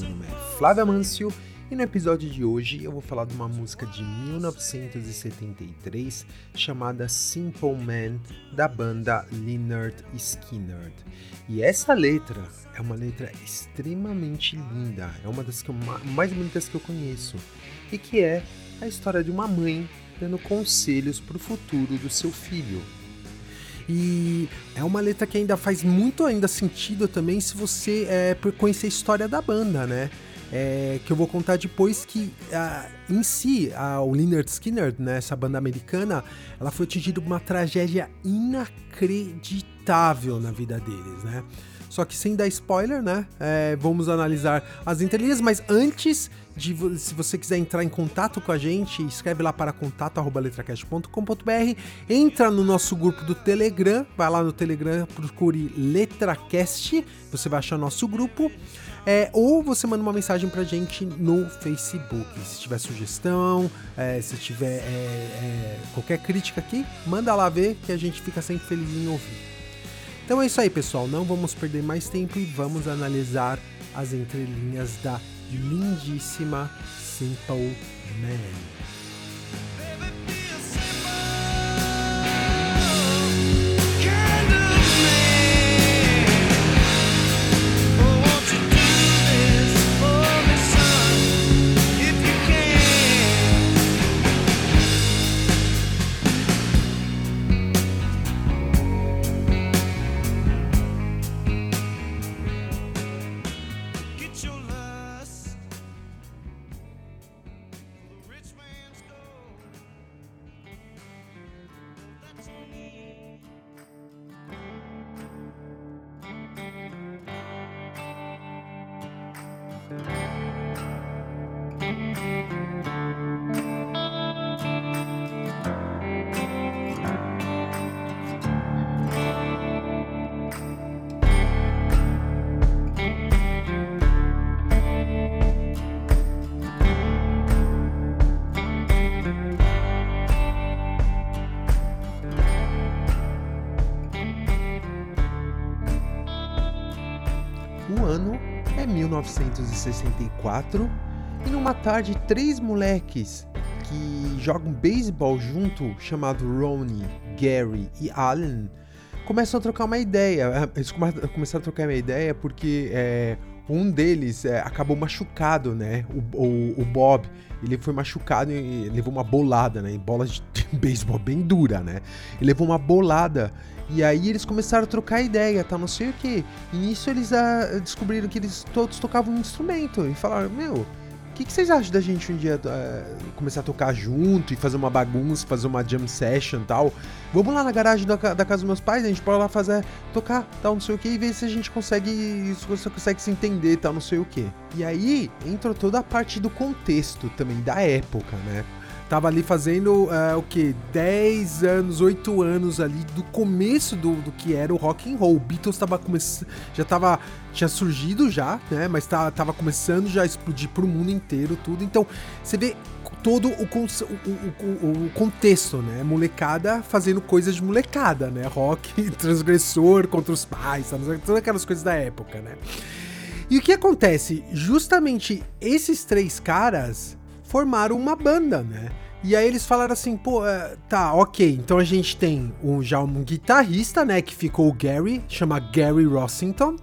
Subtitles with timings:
[0.00, 1.32] Meu nome é Flávio Amâncio
[1.70, 7.76] e no episódio de hoje eu vou falar de uma música de 1973 chamada Simple
[7.76, 8.18] Man,
[8.52, 10.90] da banda Leonard Skinner.
[11.48, 12.42] E essa letra
[12.74, 16.80] é uma letra extremamente linda, é uma das que eu, ma- mais bonitas que eu
[16.80, 17.36] conheço,
[17.92, 18.42] e que é
[18.80, 19.88] a história de uma mãe
[20.20, 22.82] dando conselhos para o futuro do seu filho.
[23.88, 28.86] E é uma letra que ainda faz muito ainda sentido também se você é, conhecer
[28.86, 30.10] a história da banda, né?
[30.54, 35.16] É, que eu vou contar depois que ah, em si a, o Leonard Skinner, né,
[35.16, 36.22] essa banda americana,
[36.60, 41.42] ela foi atingida por uma tragédia inacreditável na vida deles, né?
[41.92, 43.26] Só que sem dar spoiler, né?
[43.38, 48.50] é, vamos analisar as entrelinhas, mas antes de se você quiser entrar em contato com
[48.50, 51.76] a gente, escreve lá para contato@letracast.com.br,
[52.08, 57.76] entra no nosso grupo do Telegram, vai lá no Telegram, procure Letracast, você vai achar
[57.76, 58.50] nosso grupo.
[59.04, 62.40] É, ou você manda uma mensagem pra gente no Facebook.
[62.42, 67.92] Se tiver sugestão, é, se tiver é, é, qualquer crítica aqui, manda lá ver que
[67.92, 69.51] a gente fica sempre feliz em ouvir.
[70.24, 71.06] Então é isso aí, pessoal.
[71.08, 73.58] Não vamos perder mais tempo e vamos analisar
[73.94, 77.76] as entrelinhas da lindíssima Simple
[78.20, 78.81] Man.
[149.86, 150.88] 1964
[151.46, 153.46] e numa tarde três moleques
[153.84, 157.04] que jogam beisebol junto, chamado Ronnie,
[157.40, 158.68] Gary e Alan,
[159.26, 160.70] começam a trocar uma ideia.
[160.74, 163.36] Eles come- começaram a trocar uma ideia porque é,
[163.68, 166.04] um deles é, acabou machucado, né?
[166.32, 167.26] O, o- o Bob,
[167.62, 169.90] ele foi machucado e levou uma bolada, né?
[169.92, 172.00] Em bola de, de beisebol bem dura, né?
[172.40, 173.52] Ele levou uma bolada.
[173.90, 175.76] E aí eles começaram a trocar ideia, tá?
[175.76, 176.44] Não sei o que.
[176.72, 180.06] E nisso eles ah, descobriram que eles todos tocavam um instrumento.
[180.06, 180.86] E falaram, meu,
[181.32, 183.04] o que, que vocês acham da gente um dia ah,
[183.36, 186.92] começar a tocar junto e fazer uma bagunça, fazer uma jam session e tal?
[187.32, 189.82] Vamos lá na garagem da, da casa dos meus pais, a gente pode lá fazer,
[190.12, 193.20] tocar, tal, não sei o que, e ver se a gente consegue, se você consegue
[193.22, 194.46] se entender, tal, não sei o que.
[194.76, 198.62] E aí entrou toda a parte do contexto também, da época, né?
[199.12, 200.74] Tava ali fazendo é, o que?
[200.90, 205.36] 10 anos, 8 anos ali do começo do, do que era o rock and roll.
[205.36, 206.48] O Beatles tava começando.
[206.72, 207.20] Já tava.
[207.52, 208.88] Tinha surgido já, né?
[208.88, 211.84] Mas tava, tava começando já a explodir pro mundo inteiro, tudo.
[211.84, 212.06] Então,
[212.42, 212.74] você vê
[213.22, 216.02] todo o, o, o- o- contexto, né?
[216.02, 218.46] Molecada fazendo coisas de molecada, né?
[218.46, 221.04] Rock transgressor contra os pais, sabe?
[221.18, 222.52] todas aquelas coisas da época, né?
[223.50, 224.42] E o que acontece?
[224.54, 227.18] Justamente esses três caras
[227.52, 228.90] formaram uma banda, né?
[229.22, 232.98] E aí eles falaram assim, pô, é, tá, ok, então a gente tem um, já
[232.98, 236.76] um guitarrista, né, que ficou o Gary, chama Gary Rossington.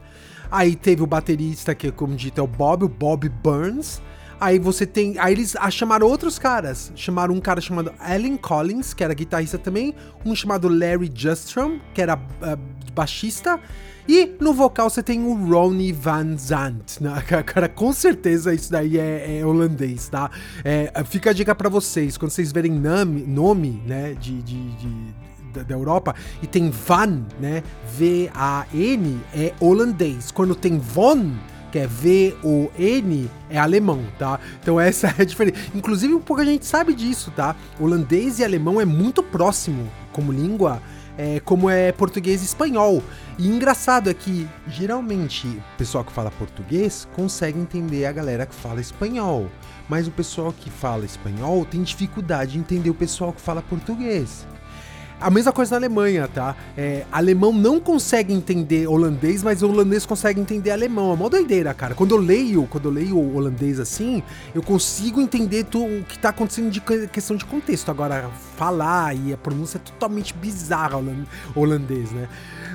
[0.52, 4.00] Aí teve o baterista, que como dito é o Bob, o Bob Burns.
[4.40, 5.18] Aí você tem.
[5.20, 6.92] Aí eles ah, chamaram outros caras.
[6.96, 9.94] Chamaram um cara chamado Alan Collins, que era guitarrista também.
[10.26, 12.58] Um chamado Larry Justrom, que era ah,
[12.94, 13.60] baixista.
[14.12, 17.04] E no vocal você tem o Ronnie Van Zandt.
[17.04, 17.22] Né?
[17.46, 20.32] Cara, com certeza isso daí é, é holandês, tá?
[20.64, 22.18] É, fica a dica pra vocês.
[22.18, 25.14] Quando vocês verem nome, nome né, de, de, de
[25.64, 27.62] da Europa e tem Van, né?
[27.96, 30.32] V-A-N é holandês.
[30.32, 31.32] Quando tem Von,
[31.72, 34.40] que é V-O-N, é alemão, tá?
[34.60, 35.60] Então essa é a diferença.
[35.76, 37.56] Inclusive, um pouco a gente sabe disso, tá?
[37.80, 40.82] Holandês e alemão é muito próximo como língua,
[41.20, 43.04] é, como é português e espanhol.
[43.38, 48.56] E engraçado é que, geralmente, o pessoal que fala português consegue entender a galera que
[48.56, 49.50] fala espanhol.
[49.90, 54.48] Mas o pessoal que fala espanhol tem dificuldade de entender o pessoal que fala português.
[55.20, 56.56] A mesma coisa na Alemanha, tá?
[56.78, 61.12] É, alemão não consegue entender holandês, mas o holandês consegue entender alemão.
[61.12, 61.94] É uma doideira, cara.
[61.94, 64.24] Quando eu leio, quando eu leio o holandês assim,
[64.56, 67.92] eu consigo entender tu, o que tá acontecendo de questão de contexto.
[67.92, 70.98] Agora, falar e a pronúncia é totalmente bizarra
[71.54, 72.30] holandês, né?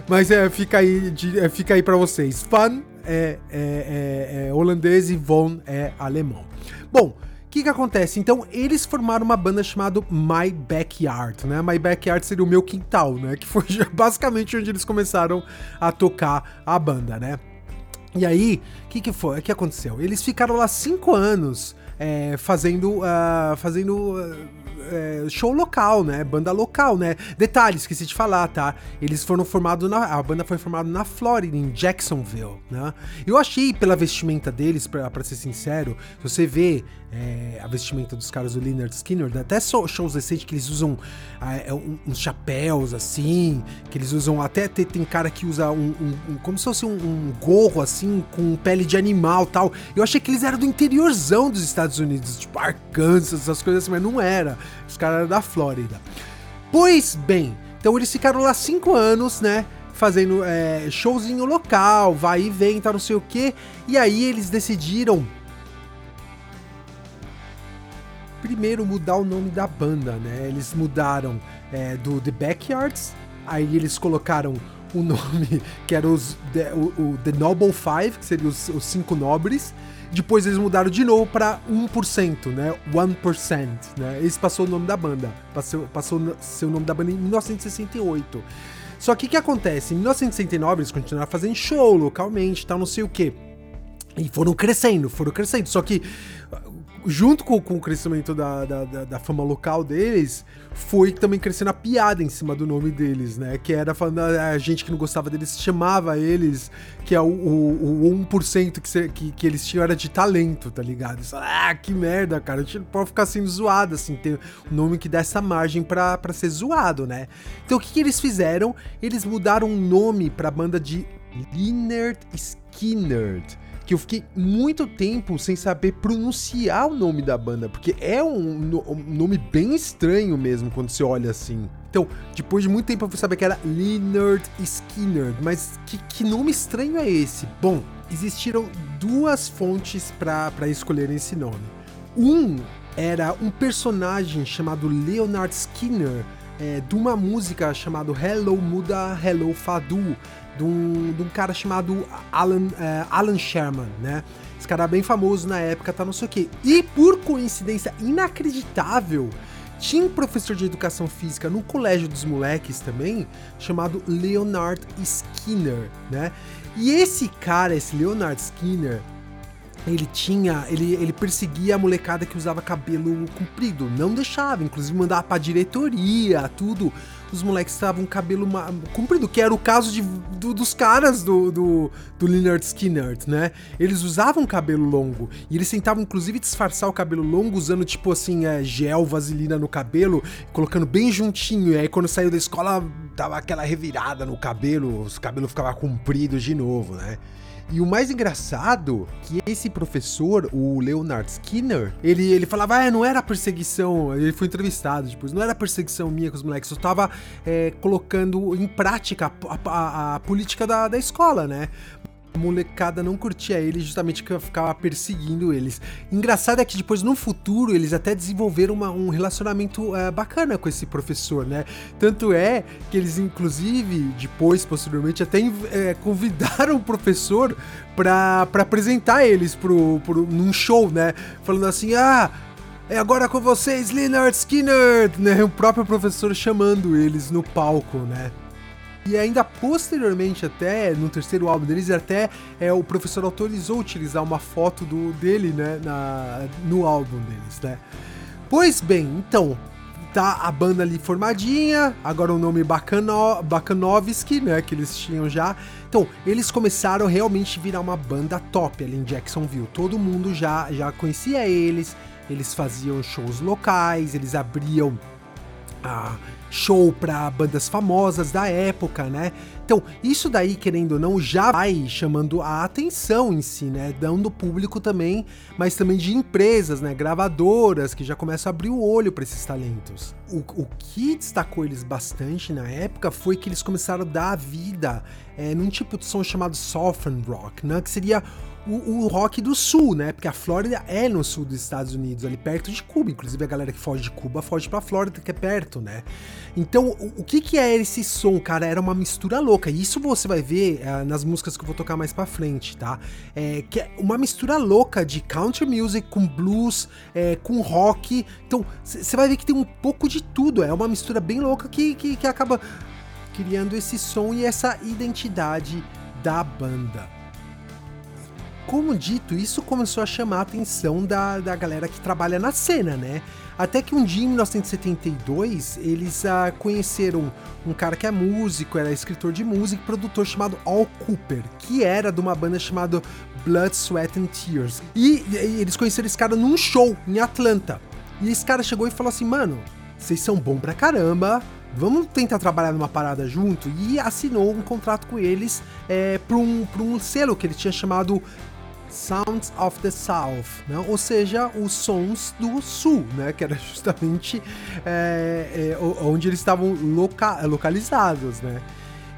[0.07, 2.43] Mas é, fica aí, de, é, fica aí para vocês.
[2.43, 6.45] Fan é, é, é, é holandês e von é alemão.
[6.93, 7.17] Bom,
[7.55, 8.19] que que acontece?
[8.19, 11.63] Então, eles formaram uma banda chamada My Backyard, né?
[11.63, 13.37] My Backyard seria o meu quintal, né?
[13.37, 13.63] Que foi
[13.95, 15.41] basicamente onde eles começaram
[15.81, 17.39] a tocar a banda, né?
[18.13, 19.39] E aí, o que que foi?
[19.39, 20.01] O que aconteceu?
[20.01, 24.37] Eles ficaram lá cinco anos é, fazendo, uh, fazendo uh,
[24.95, 26.23] é, show local, né?
[26.25, 27.17] Banda local, né?
[27.37, 28.75] Detalhe, esqueci de falar, tá?
[29.01, 30.05] Eles foram formados na.
[30.07, 32.95] A banda foi formada na Flórida, em Jacksonville, né?
[33.27, 38.17] Eu achei pela vestimenta deles, pra, pra ser sincero, se você vê é, a vestimenta
[38.17, 40.99] dos caras do Leonard Skinner, até shows recentes que eles usam
[41.41, 41.73] é,
[42.07, 44.43] uns chapéus assim, que eles usam.
[44.43, 47.81] Até tem, tem cara que usa um, um, um, como se fosse um, um, gorro
[47.81, 49.73] assim, com pele de animal tal.
[49.95, 53.93] Eu achei que eles eram do interiorzão dos Estados Unidos, tipo Arkansas, essas coisas assim,
[53.93, 54.59] mas não era.
[54.89, 56.01] Os caras eram da Flórida.
[56.71, 59.65] Pois bem, então eles ficaram lá cinco anos, né?
[59.93, 63.55] Fazendo é, showzinho local, vai e vem, tá não sei o que.
[63.87, 65.27] E aí eles decidiram
[68.45, 70.47] primeiro mudar o nome da banda, né?
[70.49, 71.41] Eles mudaram
[71.73, 73.15] é, do The Backyards,
[73.47, 74.55] aí eles colocaram
[74.95, 78.85] o nome que era os, the, o, o, The Noble Five, que seria os, os
[78.85, 79.75] cinco nobres.
[80.15, 82.75] Depois eles mudaram de novo para 1%, né?
[82.93, 83.69] 1%,
[83.99, 84.21] né?
[84.23, 85.33] Esse passou o nome da banda.
[85.53, 88.43] Passou, passou seu nome da banda em 1968.
[88.99, 89.93] Só que o que acontece?
[89.93, 93.33] Em 1969 eles continuaram fazendo show localmente, tal, não sei o que.
[94.17, 95.69] E foram crescendo, foram crescendo.
[95.69, 96.01] Só que
[97.07, 101.69] junto com, com o crescimento da, da, da, da, fama local deles, foi também crescendo
[101.69, 103.59] a piada em cima do nome deles, né?
[103.59, 106.71] Que era falando, a gente que não gostava deles chamava eles,
[107.05, 110.83] que é o, o, o 1% que, que, que eles tinham era de talento, tá
[110.83, 111.21] ligado?
[111.21, 112.61] Isso, ah, que merda, cara.
[112.61, 114.39] A gente pode ficar sendo zoado, assim, ter
[114.71, 117.29] um nome que dá essa margem pra ser zoado, né?
[117.65, 118.75] Então o que, que eles fizeram?
[119.03, 121.07] Eles mudaram o nome pra banda de
[121.55, 123.43] Leonard Skinner
[123.87, 128.83] que eu fiquei muito tempo sem saber pronunciar o nome da banda, porque é um,
[128.87, 131.69] um nome bem estranho mesmo quando você olha assim.
[131.91, 136.25] Então, depois de muito tempo eu fui saber que era Leonard Skinner, mas que, que
[136.25, 137.47] nome estranho é esse?
[137.61, 141.63] Bom, existiram duas fontes para escolher esse nome.
[142.17, 142.57] Um
[142.97, 146.25] era um personagem chamado Leonard Skinner,
[146.59, 150.17] é, de uma música chamada Hello Muda Hello Fadu,
[150.57, 154.23] de um, de um cara chamado Alan, é, Alan Sherman, né?
[154.59, 156.49] Esse cara bem famoso na época, tá não sei o quê.
[156.63, 159.29] E por coincidência inacreditável,
[159.79, 163.27] tinha um professor de educação física no colégio dos moleques também,
[163.59, 166.33] chamado Leonard Skinner, né?
[166.77, 169.01] E esse cara, esse Leonard Skinner,
[169.87, 175.23] ele tinha, ele, ele perseguia a molecada que usava cabelo comprido, não deixava, inclusive mandava
[175.23, 176.93] pra diretoria, tudo.
[177.35, 178.49] Os moleques estavam cabelo
[178.93, 180.03] comprido, que era o caso de,
[180.39, 183.51] do, dos caras do, do, do Leonard Skinner, né?
[183.79, 188.47] Eles usavam cabelo longo e eles tentavam, inclusive, disfarçar o cabelo longo usando, tipo assim,
[188.47, 190.23] é, gel, vaselina no cabelo,
[190.53, 191.73] colocando bem juntinho.
[191.73, 192.85] E aí, quando saiu da escola,
[193.17, 197.19] dava aquela revirada no cabelo, os cabelos ficavam compridos de novo, né?
[197.71, 203.05] E o mais engraçado que esse professor, o Leonard Skinner, ele, ele falava, ah, não
[203.05, 207.11] era perseguição, ele foi entrevistado depois, não era perseguição minha com os moleques, eu tava
[207.45, 211.69] é, colocando em prática a, a, a política da, da escola, né?
[212.35, 215.81] A molecada não curtia ele, justamente que ficava perseguindo eles.
[216.11, 220.69] Engraçado é que depois, no futuro, eles até desenvolveram uma- um relacionamento eh, bacana com
[220.69, 221.65] esse professor, né?
[221.99, 225.39] Tanto é que eles, inclusive, depois, posteriormente, até
[225.71, 227.57] eh, convidaram o professor
[227.95, 231.15] pra apresentar eles pro, pro, num show, né?
[231.45, 232.31] Falando assim, ah...
[232.87, 235.43] É agora com vocês, Leonard Skinner, né?
[235.43, 238.31] O próprio professor chamando eles no palco, né?
[239.07, 244.39] E ainda posteriormente, até no terceiro álbum deles, até é, o professor autorizou utilizar uma
[244.39, 247.79] foto do, dele, né, na, no álbum deles, né?
[248.49, 249.59] Pois bem, então,
[250.15, 255.57] tá a banda ali formadinha, agora o nome Bacano, Bacanovski, né, que eles tinham já.
[255.89, 259.69] Então, eles começaram a realmente virar uma banda top ali em Jacksonville.
[259.75, 261.97] Todo mundo já, já conhecia eles,
[262.31, 264.99] eles faziam shows locais, eles abriam
[265.83, 266.17] ah,
[266.55, 269.33] show para bandas famosas da época, né?
[269.65, 273.95] Então, isso daí, querendo ou não, já vai chamando a atenção em si, né?
[273.99, 275.25] Dando público também,
[275.57, 276.93] mas também de empresas, né?
[276.93, 280.15] Gravadoras que já começam a abrir o olho para esses talentos.
[280.31, 285.03] O, o que destacou eles bastante na época foi que eles começaram a dar vida
[285.37, 287.81] é, num tipo de som chamado Southern Rock, né?
[287.81, 288.23] Que seria
[288.67, 290.13] o, o, rock do sul, né?
[290.13, 293.11] Porque a Flórida é no sul dos Estados Unidos, ali perto de Cuba.
[293.11, 296.03] Inclusive a galera que foge de Cuba foge pra Flórida, que é perto, né?
[296.57, 298.67] Então, o, o que que é esse som, cara?
[298.67, 299.54] Era uma mistura louca.
[299.71, 302.77] E isso você vai ver é, nas músicas que eu vou tocar mais pra frente,
[302.77, 302.99] tá?
[303.35, 308.27] É, que é uma mistura louca de country music com blues, é, com rock.
[308.47, 310.63] Então, você vai ver que tem um pouco de tudo.
[310.63, 312.61] É uma mistura bem louca que, que, que acaba
[313.35, 315.83] criando esse som e essa identidade
[316.23, 317.09] da banda.
[318.67, 322.97] Como dito, isso começou a chamar a atenção da, da galera que trabalha na cena,
[322.97, 323.23] né?
[323.57, 327.33] Até que um dia, em 1972, eles ah, conheceram
[327.67, 331.85] um cara que é músico, era escritor de música e produtor chamado Al Cooper, que
[331.85, 333.01] era de uma banda chamada
[333.45, 334.83] Blood, Sweat and Tears.
[334.95, 337.81] E, e eles conheceram esse cara num show em Atlanta.
[338.21, 339.59] E esse cara chegou e falou assim: Mano,
[339.97, 341.41] vocês são bom pra caramba,
[341.77, 343.71] vamos tentar trabalhar numa parada junto?
[343.79, 347.73] E assinou um contrato com eles é, pra, um, pra um selo que ele tinha
[347.73, 348.21] chamado
[348.95, 350.79] Sounds of the South, né?
[350.89, 353.33] ou seja, os sons do sul, né?
[353.33, 354.41] que era justamente
[354.87, 358.41] é, é, onde eles estavam loca localizados.
[358.41, 358.63] Né?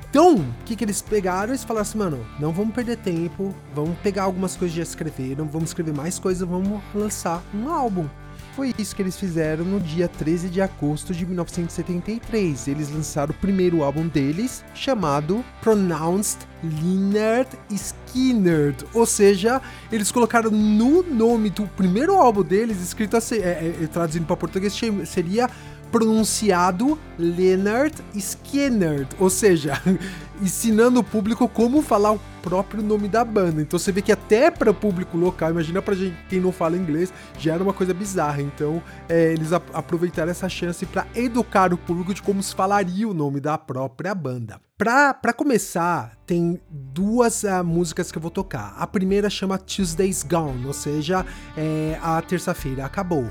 [0.08, 1.50] Então, o que, que eles pegaram?
[1.50, 5.46] Eles falaram assim, mano, não vamos perder tempo, vamos pegar algumas coisas que já escreveram,
[5.46, 8.08] vamos escrever mais coisas, vamos lançar um álbum.
[8.56, 12.68] Foi isso que eles fizeram no dia 13 de agosto de 1973.
[12.68, 18.74] Eles lançaram o primeiro álbum deles, chamado Pronounced Leonard Skinner.
[18.94, 19.60] Ou seja,
[19.92, 24.72] eles colocaram no nome do primeiro álbum deles, escrito assim, é, é, traduzindo para português,
[25.04, 25.50] seria
[25.92, 29.80] pronunciado Leonard Skinner, ou seja,
[30.40, 33.60] ensinando o público como falar o próprio nome da banda.
[33.60, 35.96] Então você vê que até para o público local, imagina para
[36.28, 38.40] quem não fala inglês, já era uma coisa bizarra.
[38.40, 43.12] Então é, eles aproveitaram essa chance para educar o público de como se falaria o
[43.12, 44.60] nome da própria banda.
[44.78, 48.76] Para começar, tem duas uh, músicas que eu vou tocar.
[48.78, 51.24] A primeira chama Tuesday's Gone, ou seja,
[51.56, 53.26] é, a terça-feira acabou.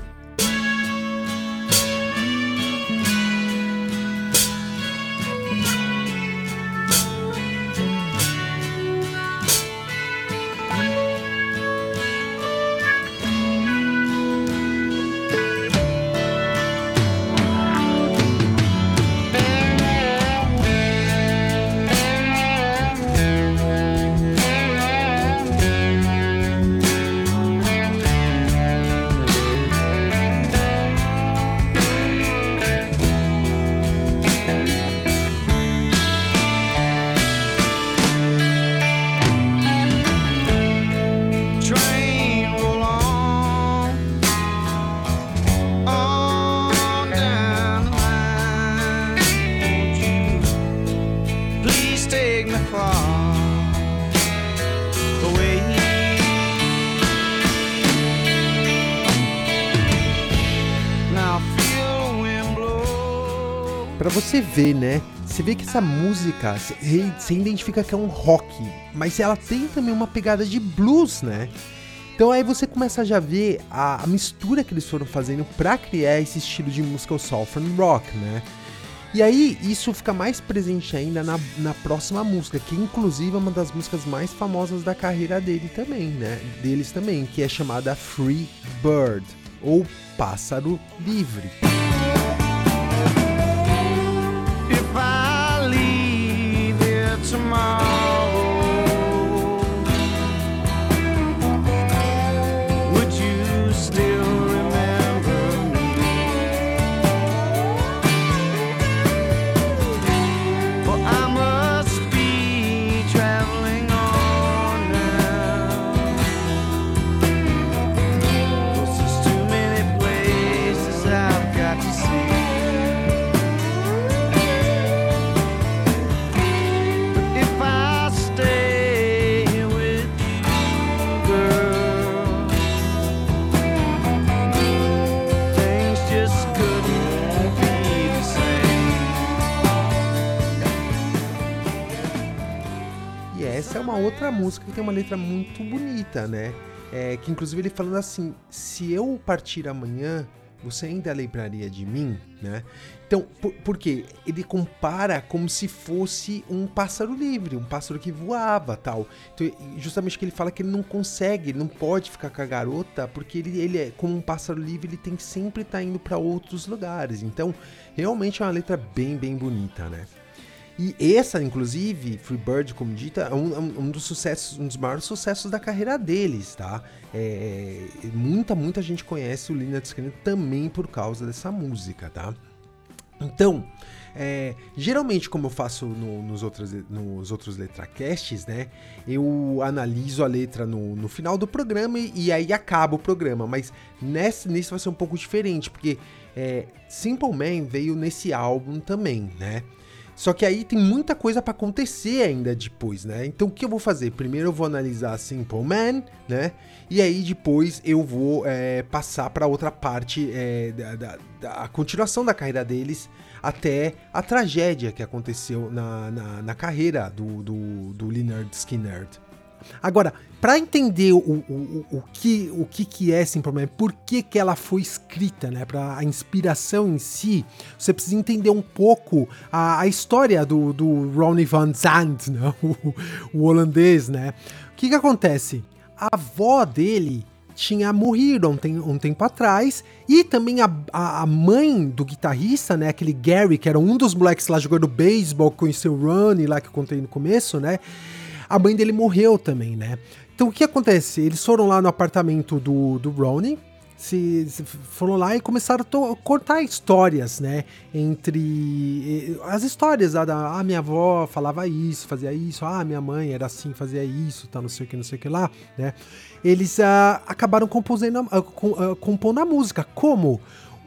[64.56, 65.02] Ver, né?
[65.26, 68.46] Você vê que essa música, você identifica que é um rock,
[68.94, 71.50] mas ela tem também uma pegada de blues, né?
[72.14, 75.76] Então aí você começa a já ver a, a mistura que eles foram fazendo pra
[75.76, 78.42] criar esse estilo de música, o Southern Rock, né?
[79.12, 83.50] E aí isso fica mais presente ainda na, na próxima música, que inclusive é uma
[83.50, 86.40] das músicas mais famosas da carreira dele também, né?
[86.62, 88.48] Deles também, que é chamada Free
[88.82, 89.26] Bird,
[89.60, 89.84] ou
[90.16, 91.50] Pássaro Livre.
[97.36, 98.05] Tomorrow,
[143.86, 146.52] uma outra música que tem uma letra muito bonita, né?
[146.92, 150.26] É, que inclusive ele falando assim: se eu partir amanhã,
[150.62, 152.64] você ainda lembraria de mim, né?
[153.06, 154.04] Então, por, por quê?
[154.26, 159.06] Ele compara como se fosse um pássaro livre, um pássaro que voava tal.
[159.34, 163.06] Então, justamente que ele fala que ele não consegue, não pode ficar com a garota,
[163.06, 166.00] porque ele, ele é como um pássaro livre, ele tem que sempre estar tá indo
[166.00, 167.22] para outros lugares.
[167.22, 167.54] Então,
[167.94, 170.06] realmente é uma letra bem, bem bonita, né?
[170.78, 174.76] E essa, inclusive, Free Bird, como dita, é um, é um, dos sucessos, um dos
[174.76, 176.82] maiores sucessos da carreira deles, tá?
[177.14, 182.34] É, muita, muita gente conhece o Leonard Skinner também por causa dessa música, tá?
[183.18, 183.64] Então,
[184.14, 188.68] é, geralmente, como eu faço no, nos, outros, nos outros letracasts, né?
[189.08, 193.46] Eu analiso a letra no, no final do programa e, e, aí acaba o programa.
[193.46, 195.98] Mas nesse, nesse vai ser um pouco diferente, porque
[196.36, 199.62] é, Simple Man veio nesse álbum também, né?
[200.16, 203.26] Só que aí tem muita coisa para acontecer ainda depois, né?
[203.26, 204.10] Então o que eu vou fazer?
[204.12, 206.52] Primeiro eu vou analisar Simple Man, né?
[206.88, 212.24] E aí depois eu vou é, passar para outra parte é, da, da, da continuação
[212.24, 213.10] da carreira deles
[213.42, 219.06] até a tragédia que aconteceu na, na, na carreira do, do, do Leonard Skinner.
[219.82, 224.22] Agora, para entender o, o, o, que, o que, que é Simple Man, por que,
[224.22, 227.44] que ela foi escrita, né, para a inspiração em si,
[227.78, 232.94] você precisa entender um pouco a, a história do, do Ronnie Van Zandt, né, o,
[233.32, 234.34] o holandês, né?
[234.72, 235.64] O que, que acontece?
[235.98, 237.24] A avó dele
[237.56, 239.82] tinha morrido um, tem, um tempo atrás.
[240.06, 242.88] E também a, a, a, mãe do guitarrista, né?
[242.88, 246.68] Aquele Gary, que era um dos moleques lá jogando beisebol, conheceu o Ronnie lá que
[246.68, 247.78] eu contei no começo, né?
[248.48, 249.98] A mãe dele morreu também, né?
[250.34, 251.20] Então o que acontece?
[251.20, 253.58] Eles foram lá no apartamento do, do Ronnie,
[253.96, 257.64] se, se, foram lá e começaram a cortar histórias, né?
[257.94, 263.32] Entre as histórias da, da ah, minha avó falava isso, fazia isso, ah, minha mãe
[263.32, 265.94] era assim, fazia isso, tá, não sei o que, não sei o que lá, né?
[266.44, 268.42] Eles ah, acabaram composendo, ah,
[269.00, 269.82] compondo a música.
[269.94, 270.40] Como?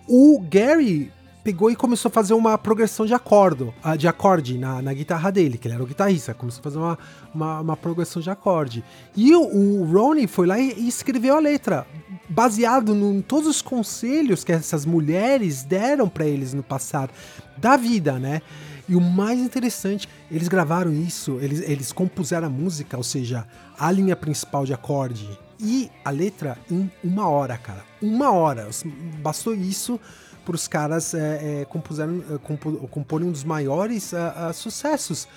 [0.07, 1.11] O Gary
[1.49, 5.31] pegou e começou a fazer uma progressão de acorde, ah, de acorde na, na guitarra
[5.31, 6.99] dele, que ele era o guitarrista, começou a fazer uma,
[7.33, 8.83] uma, uma progressão de acorde.
[9.15, 11.87] E o, o Ronnie foi lá e, e, escreveu a letra,
[12.29, 17.09] baseado em todos os conselhos que essas mulheres deram para eles no passado
[17.57, 18.43] da vida, né?
[18.87, 23.91] E o mais interessante, eles gravaram isso, eles, eles compuseram a música, ou seja, a
[23.91, 25.27] linha principal de acorde
[25.59, 27.83] e a letra em uma hora, cara.
[27.99, 28.69] Uma hora.
[29.19, 29.99] Bastou isso
[30.49, 35.27] para os caras é, é, é, comporem um dos maiores uh, uh, sucessos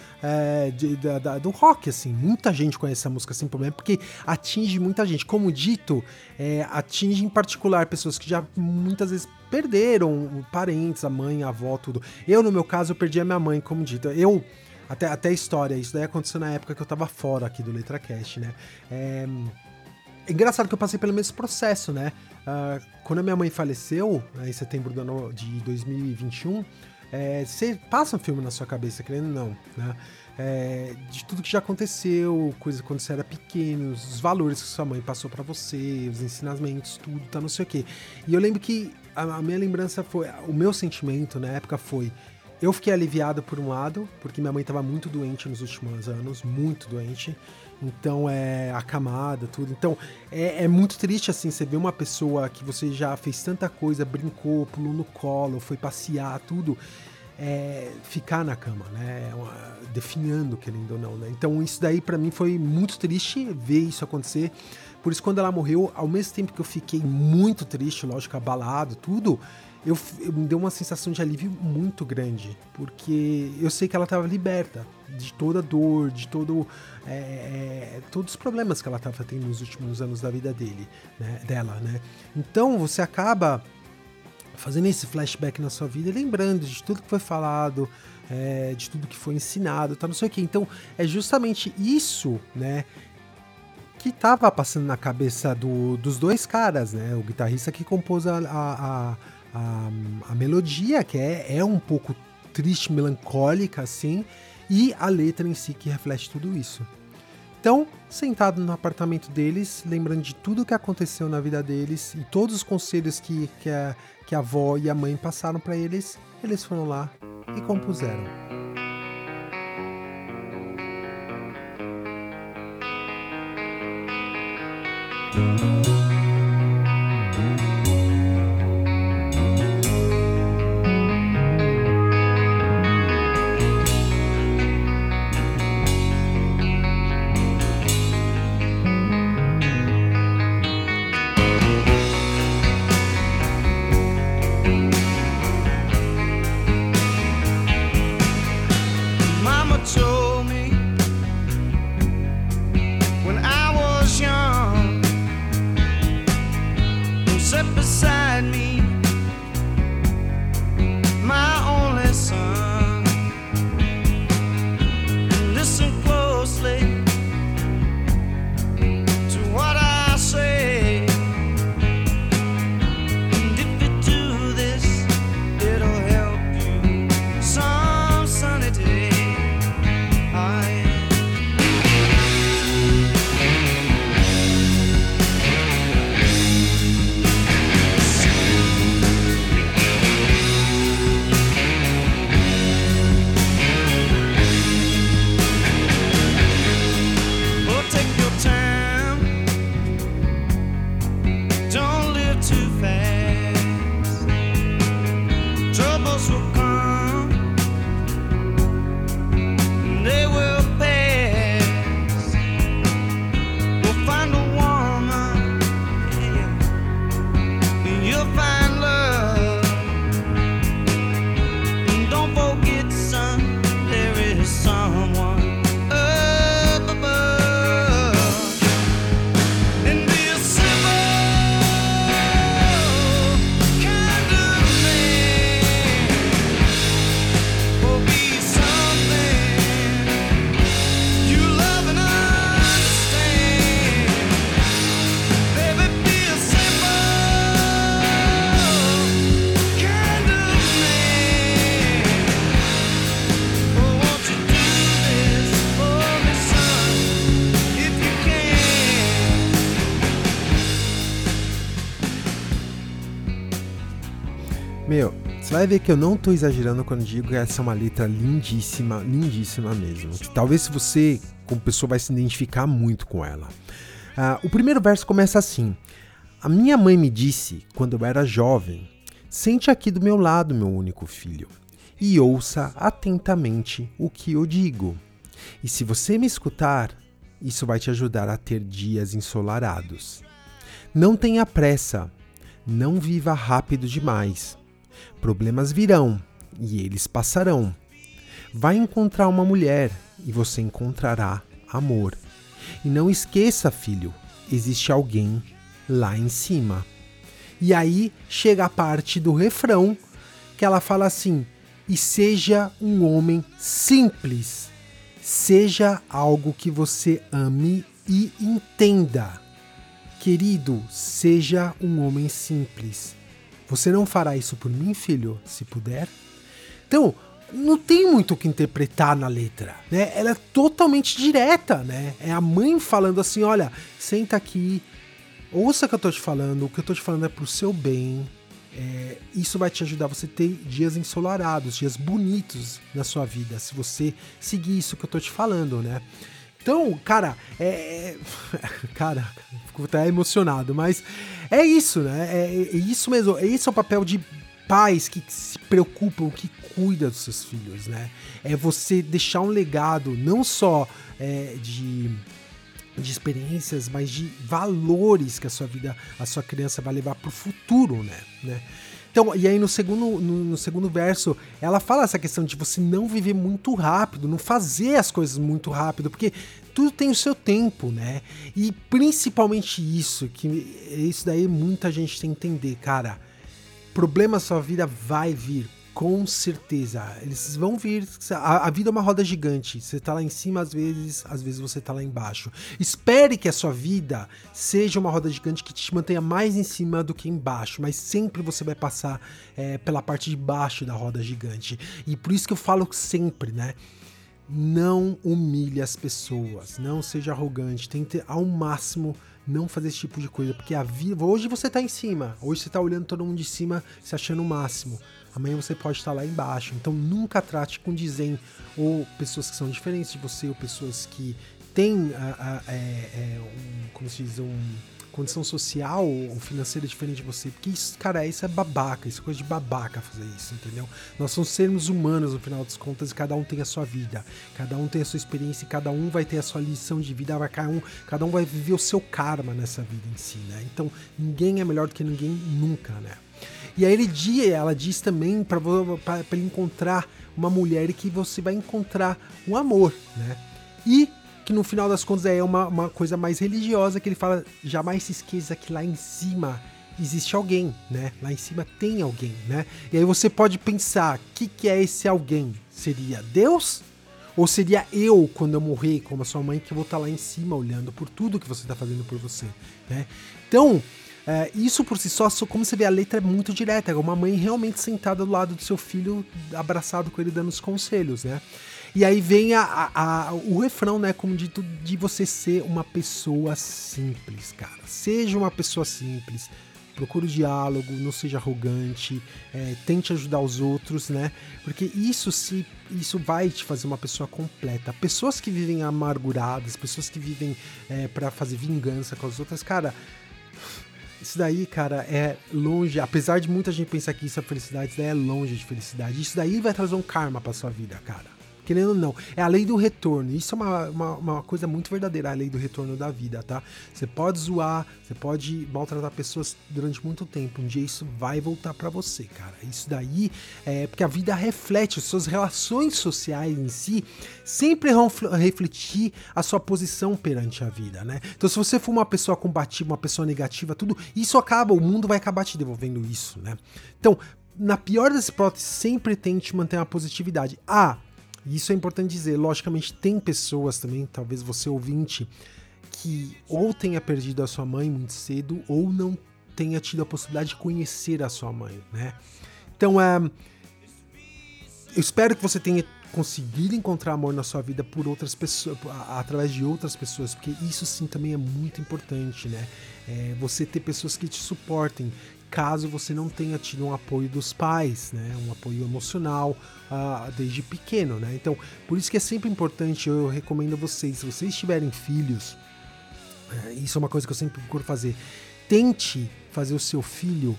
[0.74, 2.14] de, da, da, do rock, assim.
[2.14, 5.26] Muita gente conhece a música sem problema, porque atinge muita gente.
[5.26, 6.02] Como dito,
[6.38, 11.76] é, atinge em particular pessoas que já muitas vezes perderam parentes, a mãe, a avó,
[11.76, 12.00] tudo.
[12.26, 14.08] Eu, no meu caso, eu perdi a minha mãe, como dito.
[14.08, 14.42] Eu
[14.88, 17.70] até, até a história, isso daí aconteceu na época que eu tava fora aqui do
[17.70, 18.54] LetraCast, né?
[18.90, 19.26] É,
[20.26, 22.12] é engraçado que eu passei pelo mesmo processo, né?
[22.42, 24.92] Uh, quando a minha mãe faleceu, né, em setembro
[25.32, 26.64] de 2021,
[27.12, 29.94] é, você passa um filme na sua cabeça, querendo ou não, né?
[30.38, 34.86] É, de tudo que já aconteceu, coisa quando você era pequeno, os valores que sua
[34.86, 37.84] mãe passou para você, os ensinamentos, tudo, tá não sei o quê.
[38.26, 42.10] E eu lembro que a, a minha lembrança foi, o meu sentimento na época foi,
[42.62, 46.42] eu fiquei aliviado por um lado, porque minha mãe estava muito doente nos últimos anos,
[46.42, 47.36] muito doente.
[47.82, 49.72] Então é acamada, tudo.
[49.72, 49.96] Então
[50.30, 54.04] é, é, muito triste assim, você ver uma pessoa que você já fez tanta coisa,
[54.04, 56.78] brincou, pulou no colo, foi passear, tudo,
[57.38, 59.32] é, ficar na cama, né?
[59.32, 61.28] É definhando, querendo ou não, né?
[61.28, 64.50] Então isso daí para mim foi muito triste ver isso acontecer.
[65.02, 68.94] Por isso, quando ela morreu, ao mesmo tempo que eu fiquei muito triste, lógico, abalado,
[68.94, 69.38] tudo,
[69.84, 74.04] eu, eu, me deu uma sensação de alívio muito grande, porque eu sei que ela
[74.04, 76.66] estava liberta de toda dor, de todo,
[77.06, 80.88] é, é, todos os problemas que ela estava tendo nos últimos anos da vida dele,
[81.18, 82.00] né, dela, né?
[82.36, 83.62] Então você acaba
[84.54, 87.88] fazendo esse flashback na sua vida, lembrando de tudo que foi falado,
[88.30, 90.40] é, de tudo que foi ensinado, tá não sei o que.
[90.40, 90.66] Então
[90.96, 92.84] é justamente isso, né?
[93.98, 97.14] Que estava passando na cabeça do, dos dois caras, né?
[97.16, 99.16] O guitarrista que compôs a, a a,
[99.54, 102.14] a melodia, que é, é um pouco
[102.52, 104.24] triste, melancólica, assim,
[104.68, 106.86] e a letra em si que reflete tudo isso.
[107.60, 112.56] Então, sentado no apartamento deles, lembrando de tudo que aconteceu na vida deles e todos
[112.56, 113.94] os conselhos que, que, a,
[114.26, 117.08] que a avó e a mãe passaram para eles, eles foram lá
[117.56, 118.24] e compuseram.
[265.62, 268.98] Vai ver que eu não tô exagerando quando digo que essa é uma letra lindíssima,
[268.98, 270.10] lindíssima mesmo.
[270.34, 273.46] Talvez você, como pessoa, vai se identificar muito com ela.
[274.16, 275.76] Ah, o primeiro verso começa assim:
[276.42, 278.88] A minha mãe me disse, quando eu era jovem,
[279.30, 281.46] sente aqui do meu lado, meu único filho,
[282.00, 284.96] e ouça atentamente o que eu digo.
[285.62, 286.90] E se você me escutar,
[287.40, 290.24] isso vai te ajudar a ter dias ensolarados.
[290.92, 292.10] Não tenha pressa,
[292.66, 294.60] não viva rápido demais.
[295.22, 296.20] Problemas virão
[296.58, 297.72] e eles passarão.
[298.52, 299.92] Vai encontrar uma mulher
[300.26, 301.40] e você encontrará
[301.72, 302.18] amor.
[302.84, 304.12] E não esqueça, filho,
[304.50, 305.40] existe alguém
[305.88, 306.84] lá em cima.
[307.60, 309.96] E aí chega a parte do refrão
[310.58, 311.46] que ela fala assim:
[311.88, 314.70] e seja um homem simples.
[315.22, 319.40] Seja algo que você ame e entenda.
[320.18, 323.21] Querido, seja um homem simples.
[323.72, 326.06] Você não fará isso por mim, filho, se puder?
[326.86, 327.14] Então,
[327.50, 330.12] não tem muito o que interpretar na letra, né?
[330.14, 332.12] Ela é totalmente direta, né?
[332.20, 334.82] É a mãe falando assim, olha, senta aqui,
[335.50, 337.46] ouça o que eu tô te falando, o que eu tô te falando é pro
[337.46, 338.28] seu bem.
[338.76, 343.74] É, isso vai te ajudar você ter dias ensolarados, dias bonitos na sua vida, se
[343.74, 346.02] você seguir isso que eu tô te falando, né?
[346.62, 347.64] Então, cara, é.
[347.64, 348.16] é
[348.94, 349.28] cara,
[349.66, 351.02] fico até emocionado, mas
[351.50, 352.28] é isso, né?
[352.30, 353.38] É, é isso mesmo.
[353.38, 354.20] Esse é o papel de
[354.68, 358.10] pais que se preocupam, que cuida dos seus filhos, né?
[358.44, 362.10] É você deixar um legado não só é, de
[362.96, 367.28] de experiências, mas de valores que a sua vida, a sua criança vai levar para
[367.28, 368.20] o futuro, né?
[368.42, 368.62] né?
[369.12, 372.80] Então, e aí no segundo, no, no, segundo verso, ela fala essa questão de você
[372.80, 376.32] não viver muito rápido, não fazer as coisas muito rápido, porque
[376.74, 378.22] tudo tem o seu tempo, né?
[378.56, 380.48] E principalmente isso, que
[380.96, 383.20] isso daí muita gente tem que entender, cara.
[383.92, 387.16] Problema na sua vida vai vir, com certeza.
[387.22, 388.08] Eles vão vir.
[388.30, 389.80] A, a, vida é uma roda gigante.
[389.80, 392.50] Você tá lá em cima às vezes, às vezes você tá lá embaixo.
[392.80, 397.02] Espere que a sua vida seja uma roda gigante que te mantenha mais em cima
[397.02, 397.82] do que embaixo.
[397.82, 399.20] Mas sempre você vai passar
[399.56, 401.78] é, pela parte de baixo da roda gigante.
[402.06, 403.74] E por isso que eu falo sempre, né?
[404.48, 410.28] Não humilhe as pessoas, não seja arrogante, tente ao máximo não fazer esse tipo de
[410.28, 411.24] coisa, porque a vida.
[411.24, 414.42] Hoje você tá em cima, hoje você tá olhando todo mundo de cima, se achando
[414.42, 414.98] o máximo.
[415.34, 416.74] Amanhã você pode estar lá embaixo.
[416.74, 418.38] Então nunca trate com dizem
[418.76, 421.36] ou pessoas que são diferentes de você, ou pessoas que
[421.74, 424.58] têm a, a, é, é, um, como se diz, um
[425.12, 427.50] condição social ou financeira diferente de você.
[427.50, 430.88] Porque isso, cara, isso é babaca, isso é coisa de babaca fazer isso, entendeu?
[431.18, 434.24] Nós somos seres humanos no final das contas e cada um tem a sua vida,
[434.56, 437.14] cada um tem a sua experiência e cada um vai ter a sua lição de
[437.14, 440.38] vida, vai, cada, um, cada um vai viver o seu karma nessa vida em si,
[440.48, 440.66] né?
[440.72, 443.16] Então ninguém é melhor do que ninguém nunca, né?
[443.76, 445.60] E aí ele diz, ela diz também para
[446.32, 450.36] ele encontrar uma mulher e que você vai encontrar um amor, né?
[450.86, 451.08] E
[451.44, 455.02] que no final das contas é uma, uma coisa mais religiosa, que ele fala, jamais
[455.02, 456.60] se esqueça que lá em cima
[457.00, 458.12] existe alguém, né?
[458.22, 459.66] Lá em cima tem alguém, né?
[459.92, 462.54] E aí você pode pensar, o que, que é esse alguém?
[462.70, 463.82] Seria Deus?
[464.36, 467.18] Ou seria eu, quando eu morrer, como a sua mãe, que vou estar lá em
[467.18, 469.46] cima olhando por tudo que você está fazendo por você,
[469.90, 470.06] né?
[470.48, 470.82] Então,
[471.26, 473.92] é, isso por si só, como você vê, a letra é muito direta.
[473.92, 477.60] É uma mãe realmente sentada do lado do seu filho, abraçado com ele, dando os
[477.60, 478.40] conselhos, né?
[478.94, 481.12] E aí vem a, a, a, o refrão, né?
[481.12, 484.82] Como dito, de você ser uma pessoa simples, cara.
[484.86, 486.50] Seja uma pessoa simples.
[486.94, 489.22] Procure o diálogo, não seja arrogante,
[489.54, 491.32] é, tente ajudar os outros, né?
[491.64, 494.92] Porque isso se isso vai te fazer uma pessoa completa.
[495.00, 497.56] Pessoas que vivem amarguradas, pessoas que vivem
[497.88, 499.94] é, para fazer vingança com as outras, cara,
[501.22, 503.00] isso daí, cara, é longe.
[503.00, 506.20] Apesar de muita gente pensar que isso é felicidade, isso daí é longe de felicidade.
[506.20, 509.14] Isso daí vai trazer um karma pra sua vida, cara querendo ou não.
[509.36, 510.34] É a lei do retorno.
[510.34, 513.62] Isso é uma, uma, uma, coisa muito verdadeira, a lei do retorno da vida, tá?
[513.92, 517.60] Você pode zoar, você pode maltratar pessoas durante muito tempo.
[517.62, 519.54] Um dia isso vai voltar para você, cara.
[519.62, 520.30] Isso daí
[520.64, 524.04] é porque a vida reflete, as suas relações sociais em si
[524.44, 528.20] sempre vão refletir a sua posição perante a vida, né?
[528.36, 532.08] Então, se você for uma pessoa combativa, uma pessoa negativa, tudo, isso acaba, o mundo
[532.08, 533.56] vai acabar te devolvendo isso, né?
[533.98, 534.18] Então,
[534.58, 537.58] na pior das hipóteses, sempre tente manter uma positividade.
[537.66, 537.96] Ah,
[538.44, 539.36] e isso é importante dizer.
[539.36, 542.28] Logicamente, tem pessoas também, talvez você ouvinte,
[542.90, 546.16] que ou tenha perdido a sua mãe muito cedo ou não
[546.54, 549.14] tenha tido a possibilidade de conhecer a sua mãe, né?
[549.76, 555.34] Então, é, eu espero que você tenha conseguido encontrar amor na sua vida por outras
[555.34, 555.76] pessoas,
[556.08, 559.68] através de outras pessoas, porque isso sim também é muito importante, né?
[560.08, 562.12] É, você ter pessoas que te suportem,
[562.52, 565.34] caso você não tenha tido um apoio dos pais, né?
[565.48, 566.54] Um apoio emocional
[566.90, 568.34] ah, desde pequeno, né?
[568.34, 568.54] Então,
[568.86, 572.54] por isso que é sempre importante, eu recomendo a vocês, se vocês tiverem filhos,
[573.50, 575.16] é, isso é uma coisa que eu sempre procuro fazer,
[575.66, 577.56] tente fazer o seu filho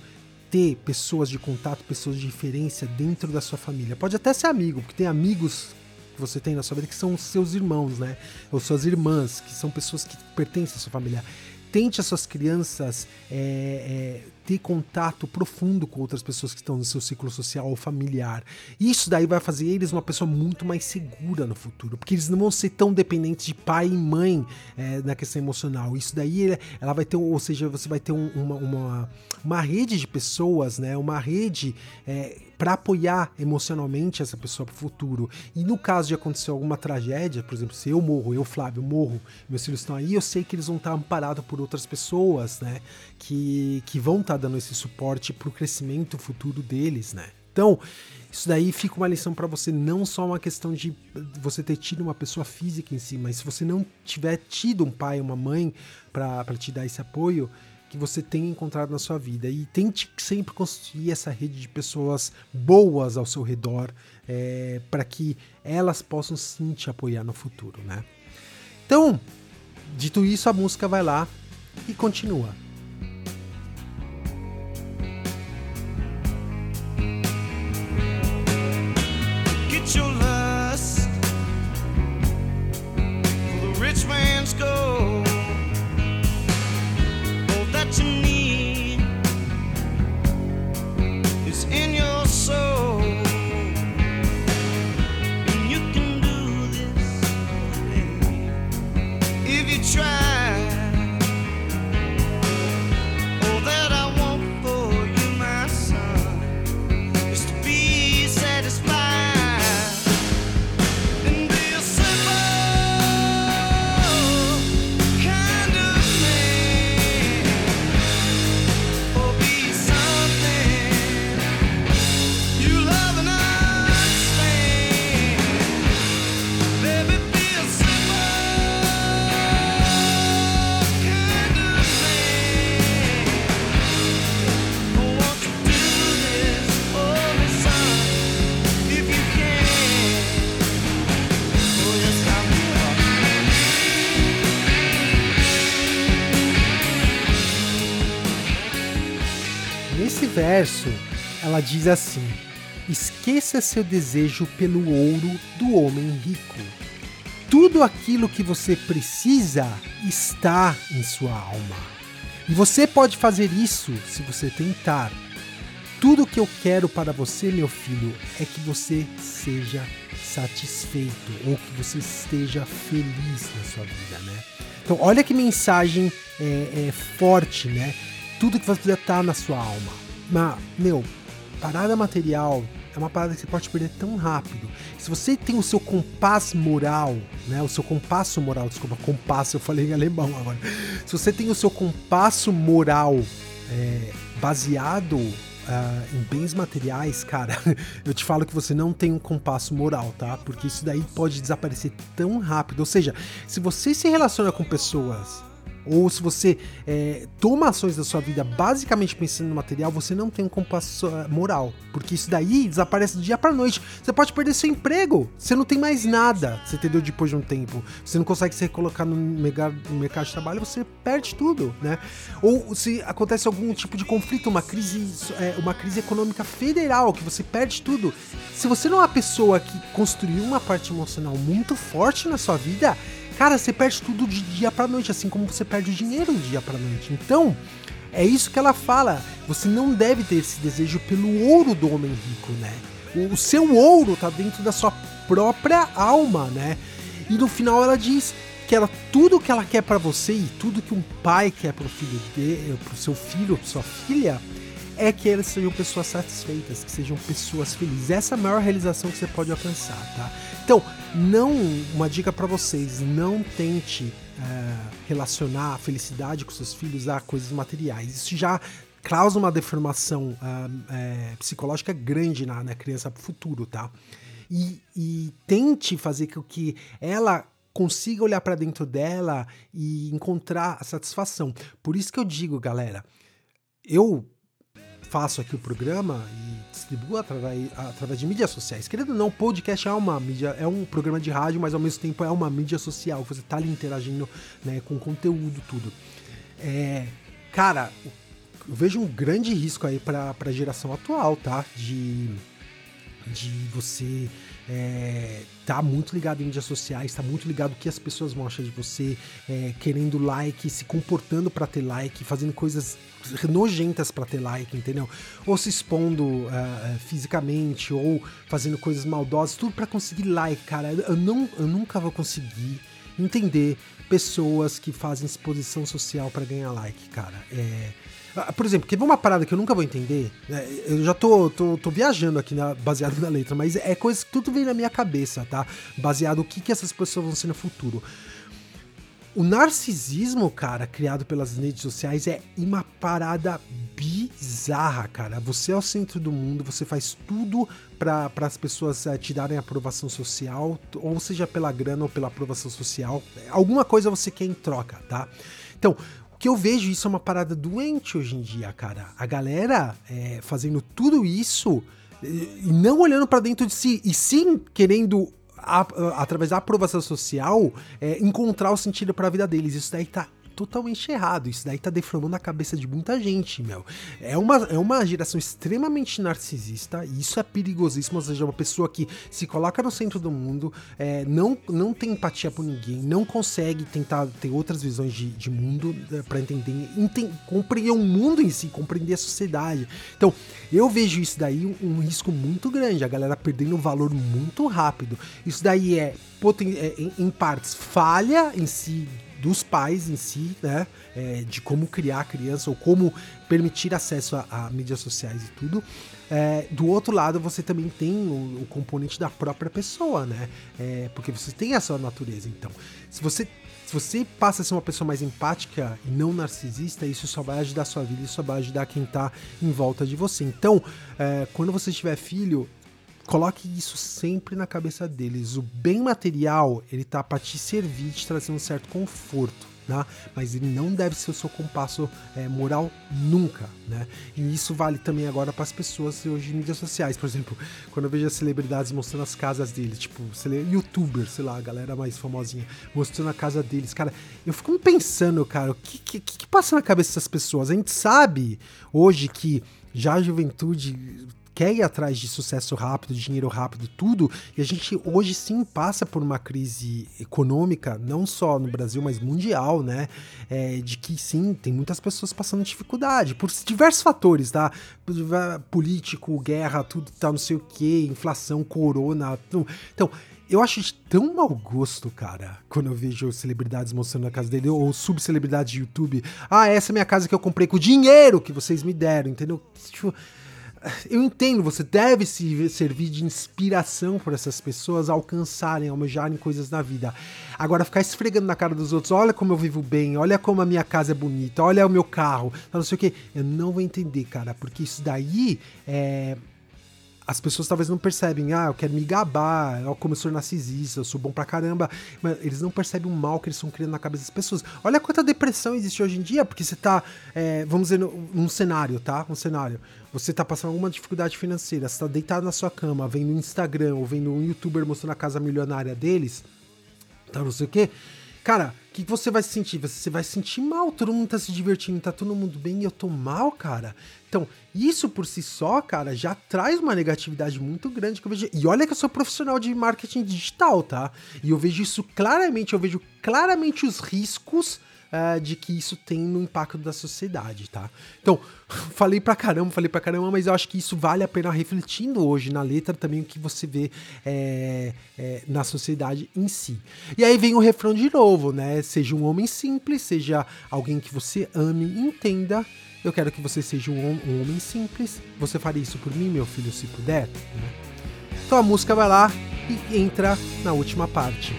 [0.52, 3.96] ter pessoas de contato, pessoas de referência dentro da sua família.
[3.96, 5.70] Pode até ser amigo, porque tem amigos
[6.14, 8.16] que você tem na sua vida que são seus irmãos, né?
[8.52, 11.26] Ou suas irmãs, que são pessoas que pertencem à sua família.
[11.72, 16.84] Tente as suas crianças é, é, ter contato profundo com outras pessoas que estão no
[16.84, 18.44] seu ciclo social ou familiar.
[18.80, 22.38] Isso daí vai fazer eles uma pessoa muito mais segura no futuro, porque eles não
[22.38, 24.46] vão ser tão dependentes de pai e mãe
[24.78, 25.96] é, na questão emocional.
[25.96, 29.10] Isso daí ela vai ter, ou seja, você vai ter um, uma, uma,
[29.44, 30.98] uma rede de pessoas, né?
[30.98, 31.76] Uma rede
[32.06, 35.30] é, para apoiar emocionalmente essa pessoa para o futuro.
[35.56, 39.20] E no caso de acontecer alguma tragédia, por exemplo, se eu morro, eu, Flávio, morro,
[39.50, 42.80] meus filhos estão aí, eu sei que eles vão estar amparados por outras pessoas, né?
[43.20, 47.30] Que, que vão estar dando esse suporte para o crescimento futuro deles, né?
[47.52, 47.80] Então,
[48.32, 50.92] isso daí fica uma lição para você, não só uma questão de
[51.40, 54.90] você ter tido uma pessoa física em si, mas se você não tiver tido um
[54.90, 55.72] pai, uma mãe
[56.12, 57.50] para te dar esse apoio,
[57.94, 59.48] que você tenha encontrado na sua vida.
[59.48, 63.94] E tente sempre construir essa rede de pessoas boas ao seu redor
[64.28, 68.04] é, para que elas possam sim te apoiar no futuro, né?
[68.84, 69.20] Então,
[69.96, 71.28] dito isso, a música vai lá
[71.88, 72.63] e continua.
[150.64, 150.88] Verso,
[151.44, 152.26] ela diz assim:
[152.88, 156.60] Esqueça seu desejo pelo ouro do homem rico.
[157.50, 159.68] Tudo aquilo que você precisa
[160.08, 161.76] está em sua alma.
[162.48, 165.12] E você pode fazer isso se você tentar.
[166.00, 169.86] Tudo que eu quero para você, meu filho, é que você seja
[170.22, 174.44] satisfeito ou que você esteja feliz na sua vida, né?
[174.84, 177.94] Então, olha que mensagem é, é forte, né?
[178.40, 180.03] Tudo que você precisa estar na sua alma.
[180.34, 181.04] Mas, meu,
[181.62, 182.64] parada material
[182.96, 184.68] é uma parada que você pode perder tão rápido.
[184.98, 187.16] Se você tem o seu compasso moral,
[187.48, 187.62] né?
[187.62, 190.58] O seu compasso moral, desculpa, compasso, eu falei em alemão agora.
[191.06, 193.20] Se você tem o seu compasso moral
[193.72, 195.20] é, baseado
[195.68, 197.56] ah, em bens materiais, cara,
[198.04, 200.36] eu te falo que você não tem um compasso moral, tá?
[200.38, 202.80] Porque isso daí pode desaparecer tão rápido.
[202.80, 203.14] Ou seja,
[203.48, 205.44] se você se relaciona com pessoas
[205.86, 210.30] ou se você é, toma ações da sua vida basicamente pensando no material, você não
[210.30, 211.74] tem um compasso ah, moral.
[211.92, 213.82] Porque isso daí desaparece do dia pra noite.
[214.02, 215.30] Você pode perder seu emprego.
[215.38, 216.60] Você não tem mais nada.
[216.66, 217.02] Você entendeu?
[217.02, 217.84] Depois de um tempo.
[218.04, 221.98] Você não consegue se recolocar no no mercado de trabalho, você perde tudo, né?
[222.42, 227.24] Ou se acontece algum tipo de conflito, uma crise, é, uma crise econômica federal, que
[227.24, 228.14] você perde tudo.
[228.56, 232.58] Se você não é uma pessoa que construiu uma parte emocional muito forte na sua
[232.58, 232.98] vida,
[233.44, 236.50] cara, você perde tudo de dia pra noite, assim como você perde o dinheiro de
[236.50, 237.12] dia pra noite.
[237.12, 237.54] Então,
[238.14, 239.22] é isso que ela fala.
[239.50, 242.74] Você não deve ter esse desejo pelo ouro do homem rico, né?
[243.30, 244.92] O, seu ouro tá dentro da sua
[245.28, 246.78] própria alma, né?
[247.30, 248.34] E no final ela diz
[248.66, 251.90] que ela tudo que ela quer pra você e tudo que um pai quer pro
[251.90, 254.42] filho dele, pro seu filho, pra sua filha,
[255.04, 258.10] é que eles sejam pessoas satisfeitas, que sejam pessoas felizes.
[258.10, 260.32] Essa é a maior realização que você pode alcançar, tá?
[260.64, 260.82] Então,
[261.14, 261.52] não
[261.94, 264.76] uma dica pra vocês, não tente é,
[265.08, 268.16] relacionar a felicidade com seus filhos a coisas materiais.
[268.16, 268.62] Isso já
[269.02, 273.92] causa uma deformação ah, é, psicológica grande na, na criança pro futuro, tá?
[274.50, 280.84] E, e tente fazer com que ela consiga olhar pra dentro dela e encontrar a
[280.84, 281.54] satisfação.
[281.82, 283.04] Por isso que eu digo, galera,
[283.84, 284.26] eu
[285.14, 288.88] faço aqui o programa e distribuo através, através de mídias sociais.
[288.88, 292.02] Querendo ou não, podcast é uma mídia, é um programa de rádio, mas ao mesmo
[292.02, 293.24] tempo é uma mídia social.
[293.24, 294.28] Você tá ali interagindo
[294.66, 295.94] né, com conteúdo, tudo.
[296.60, 297.06] É,
[297.52, 297.92] cara,
[298.68, 301.64] eu vejo um grande risco aí para a geração atual, tá?
[301.76, 302.30] De,
[303.28, 304.28] de você
[304.70, 308.48] é, tá muito ligado em mídias sociais, tá muito ligado o que as pessoas vão
[308.48, 309.18] achar de você,
[309.50, 312.98] é, querendo like, se comportando para ter like, fazendo coisas
[313.50, 315.10] nojentas para ter like, entendeu?
[315.46, 320.92] Ou se expondo ah, fisicamente, ou fazendo coisas maldosas, tudo para conseguir like, cara.
[320.92, 322.82] Eu, não, eu nunca vou conseguir
[323.18, 323.78] entender
[324.10, 327.46] pessoas que fazem exposição social para ganhar like, cara.
[327.52, 327.92] É,
[328.56, 330.32] por exemplo, quer ver uma parada que eu nunca vou entender?
[330.50, 334.32] É, eu já tô, tô, tô viajando aqui baseado na letra, mas é coisa que
[334.32, 335.66] tudo vem na minha cabeça, tá?
[335.98, 338.02] Baseado o que, que essas pessoas vão ser no futuro.
[339.36, 343.60] O narcisismo, cara, criado pelas redes sociais é uma parada
[343.96, 345.40] bizarra, cara.
[345.40, 347.68] Você é o centro do mundo, você faz tudo
[347.98, 352.70] para as pessoas é, te darem aprovação social, ou seja pela grana ou pela aprovação
[352.70, 353.24] social.
[353.50, 355.28] Alguma coisa você quer em troca, tá?
[355.80, 355.98] Então,
[356.44, 359.12] que eu vejo isso é uma parada doente hoje em dia, cara.
[359.18, 361.82] A galera é, fazendo tudo isso
[362.22, 365.88] e não olhando para dentro de si, e sim querendo a,
[366.22, 369.74] através da aprovação social, é, encontrar o sentido para a vida deles.
[369.74, 371.50] Isso daí tá totalmente errado.
[371.50, 373.86] Isso daí tá deformando a cabeça de muita gente, meu.
[374.22, 378.18] É uma, é uma geração extremamente narcisista, e isso é perigosíssimo.
[378.18, 382.12] Ou seja, uma pessoa que se coloca no centro do mundo, é, não, não tem
[382.12, 386.90] empatia por ninguém, não consegue tentar ter outras visões de, de mundo é, para entender,
[386.98, 389.88] enten, compreender o mundo em si, compreender a sociedade.
[390.16, 390.34] Então,
[390.72, 395.18] eu vejo isso daí um, um risco muito grande, a galera perdendo valor muito rápido.
[395.46, 399.08] Isso daí é, é em, em partes, falha em si
[399.44, 400.88] dos pais em si, né?
[401.14, 403.14] É, de como criar a criança ou como
[403.50, 405.84] permitir acesso a, a mídias sociais e tudo.
[406.32, 410.48] É, do outro lado, você também tem o, o componente da própria pessoa, né?
[410.80, 412.48] É, porque você tem a sua natureza.
[412.48, 412.72] Então,
[413.10, 413.46] se você
[413.86, 417.60] se você passa a ser uma pessoa mais empática e não narcisista, isso só vai
[417.60, 419.32] ajudar a sua vida, isso só vai ajudar quem tá
[419.62, 420.44] em volta de você.
[420.44, 420.82] Então,
[421.20, 422.68] é, quando você tiver filho,
[423.26, 425.56] coloque isso sempre na cabeça deles.
[425.56, 429.74] O bem material, ele tá para te servir, te trazer um certo conforto.
[429.88, 430.06] Né?
[430.34, 434.08] Mas ele não deve ser o seu compasso é, moral nunca, né?
[434.34, 437.58] E isso vale também agora para as pessoas hoje em mídias sociais, por exemplo,
[437.92, 440.24] quando eu vejo as celebridades mostrando as casas deles, tipo,
[440.72, 442.66] youtuber, sei lá, a galera mais famosinha,
[442.96, 444.14] mostrando a casa deles, cara,
[444.48, 447.70] eu fico pensando, cara, o que, que, que passa na cabeça dessas pessoas?
[447.70, 448.58] A gente sabe
[448.94, 449.62] hoje que
[449.94, 455.00] já a juventude quer ir atrás de sucesso rápido, dinheiro rápido, tudo, e a gente
[455.06, 460.08] hoje sim passa por uma crise econômica, não só no Brasil, mas mundial, né?
[460.50, 464.72] É, de que sim, tem muitas pessoas passando dificuldade, por diversos fatores, tá?
[465.70, 469.68] Político, guerra, tudo tá não sei o que, inflação, corona, tudo.
[469.94, 470.10] então.
[470.50, 474.70] Eu acho de tão mau gosto, cara, quando eu vejo celebridades mostrando a casa dele,
[474.70, 476.24] ou subcelebridades de YouTube.
[476.48, 479.32] Ah, essa é minha casa que eu comprei com o dinheiro que vocês me deram,
[479.32, 479.60] entendeu?
[479.90, 480.14] Tipo,
[481.10, 486.82] eu entendo, você deve se servir de inspiração para essas pessoas alcançarem, almejarem coisas na
[486.82, 487.14] vida.
[487.58, 490.66] Agora, ficar esfregando na cara dos outros, olha como eu vivo bem, olha como a
[490.66, 493.82] minha casa é bonita, olha o meu carro, não sei o que, eu não vou
[493.82, 496.38] entender, cara, porque isso daí é
[497.26, 501.00] as pessoas talvez não percebem, ah, eu quero me gabar, ó, como eu sou narcisista,
[501.00, 501.90] eu sou bom pra caramba.
[502.22, 504.64] Mas eles não percebem o mal que eles estão criando na cabeça das pessoas.
[504.84, 507.02] Olha quanta depressão existe hoje em dia, porque você tá,
[507.34, 509.26] é, vamos dizer, num cenário, tá?
[509.30, 509.80] Um cenário.
[510.14, 513.96] Você tá passando alguma dificuldade financeira, você tá deitado na sua cama, vendo um Instagram
[513.96, 516.44] ou vendo um youtuber mostrando a casa milionária deles,
[517.32, 517.90] tá não sei o quê.
[518.44, 519.80] Cara, o que você vai sentir?
[519.80, 522.84] Você vai se sentir mal, todo mundo tá se divertindo, tá todo mundo bem e
[522.84, 523.96] eu tô mal, cara.
[524.30, 528.50] Então, isso por si só, cara, já traz uma negatividade muito grande que eu vejo.
[528.54, 531.12] E olha que eu sou profissional de marketing digital, tá?
[531.42, 534.80] E eu vejo isso claramente, eu vejo claramente os riscos
[535.14, 537.90] uh, de que isso tem no impacto da sociedade, tá?
[538.22, 538.40] Então,
[538.96, 542.26] falei pra caramba, falei pra caramba, mas eu acho que isso vale a pena refletindo
[542.26, 543.92] hoje na letra também o que você vê
[544.26, 546.80] é, é, na sociedade em si.
[547.18, 548.82] E aí vem o refrão de novo, né?
[548.82, 552.66] Seja um homem simples, seja alguém que você ame e entenda.
[553.04, 555.22] Eu quero que você seja um, um homem simples.
[555.38, 557.28] Você faria isso por mim, meu filho, se puder?
[557.28, 557.74] Né?
[558.46, 559.32] Então a música vai lá
[559.70, 561.54] e entra na última parte.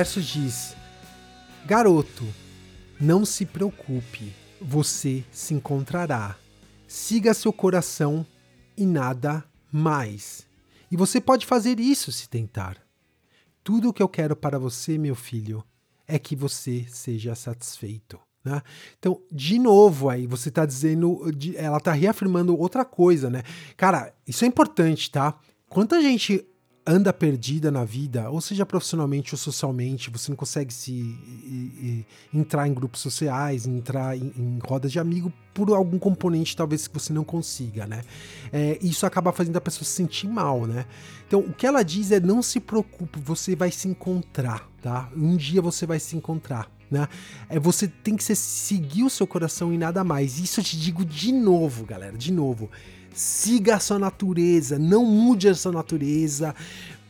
[0.00, 0.74] Verso diz:
[1.66, 2.26] Garoto,
[2.98, 6.38] não se preocupe, você se encontrará.
[6.88, 8.26] Siga seu coração
[8.78, 10.46] e nada mais.
[10.90, 12.78] E você pode fazer isso se tentar.
[13.62, 15.62] Tudo o que eu quero para você, meu filho,
[16.08, 18.18] é que você seja satisfeito.
[18.42, 18.62] Né?
[18.98, 21.20] Então, de novo, aí você está dizendo,
[21.56, 23.42] ela está reafirmando outra coisa, né?
[23.76, 25.38] Cara, isso é importante, tá?
[25.68, 26.42] Quanta gente
[26.90, 32.38] anda perdida na vida, ou seja profissionalmente ou socialmente, você não consegue se e- e-
[32.38, 36.94] entrar em grupos sociais, entrar em, em rodas de amigo por algum componente talvez que
[36.94, 38.02] você não consiga, né?
[38.52, 40.84] É, isso acaba fazendo a pessoa se sentir mal, né?
[41.26, 45.08] Então, o que ela diz é não se preocupe, você vai se encontrar, tá?
[45.16, 46.68] Um dia você vai se encontrar.
[46.90, 47.08] Né?
[47.48, 50.38] É, você tem que ser- seguir o seu coração e nada mais.
[50.40, 52.68] Isso eu te digo de novo, galera, de novo.
[53.14, 56.54] Siga a sua natureza, não mude a sua natureza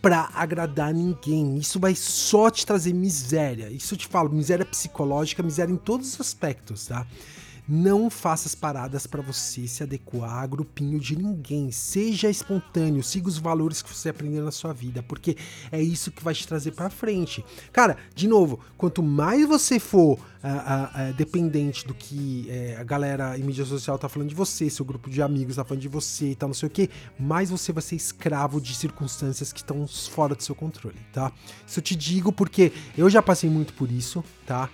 [0.02, 1.56] pra agradar ninguém.
[1.58, 3.70] Isso vai só te trazer miséria.
[3.70, 7.06] Isso eu te falo, miséria psicológica, miséria em todos os aspectos, tá?
[7.72, 11.70] Não faça as paradas para você se adequar a grupinho de ninguém.
[11.70, 15.36] Seja espontâneo, siga os valores que você aprendeu na sua vida, porque
[15.70, 17.44] é isso que vai te trazer para frente.
[17.72, 22.82] Cara, de novo, quanto mais você for ah, ah, ah, dependente do que eh, a
[22.82, 25.88] galera em mídia social tá falando de você, seu grupo de amigos tá falando de
[25.88, 29.60] você e tal, não sei o que, mais você vai ser escravo de circunstâncias que
[29.60, 31.30] estão fora do seu controle, tá?
[31.64, 34.68] Isso eu te digo porque eu já passei muito por isso, tá?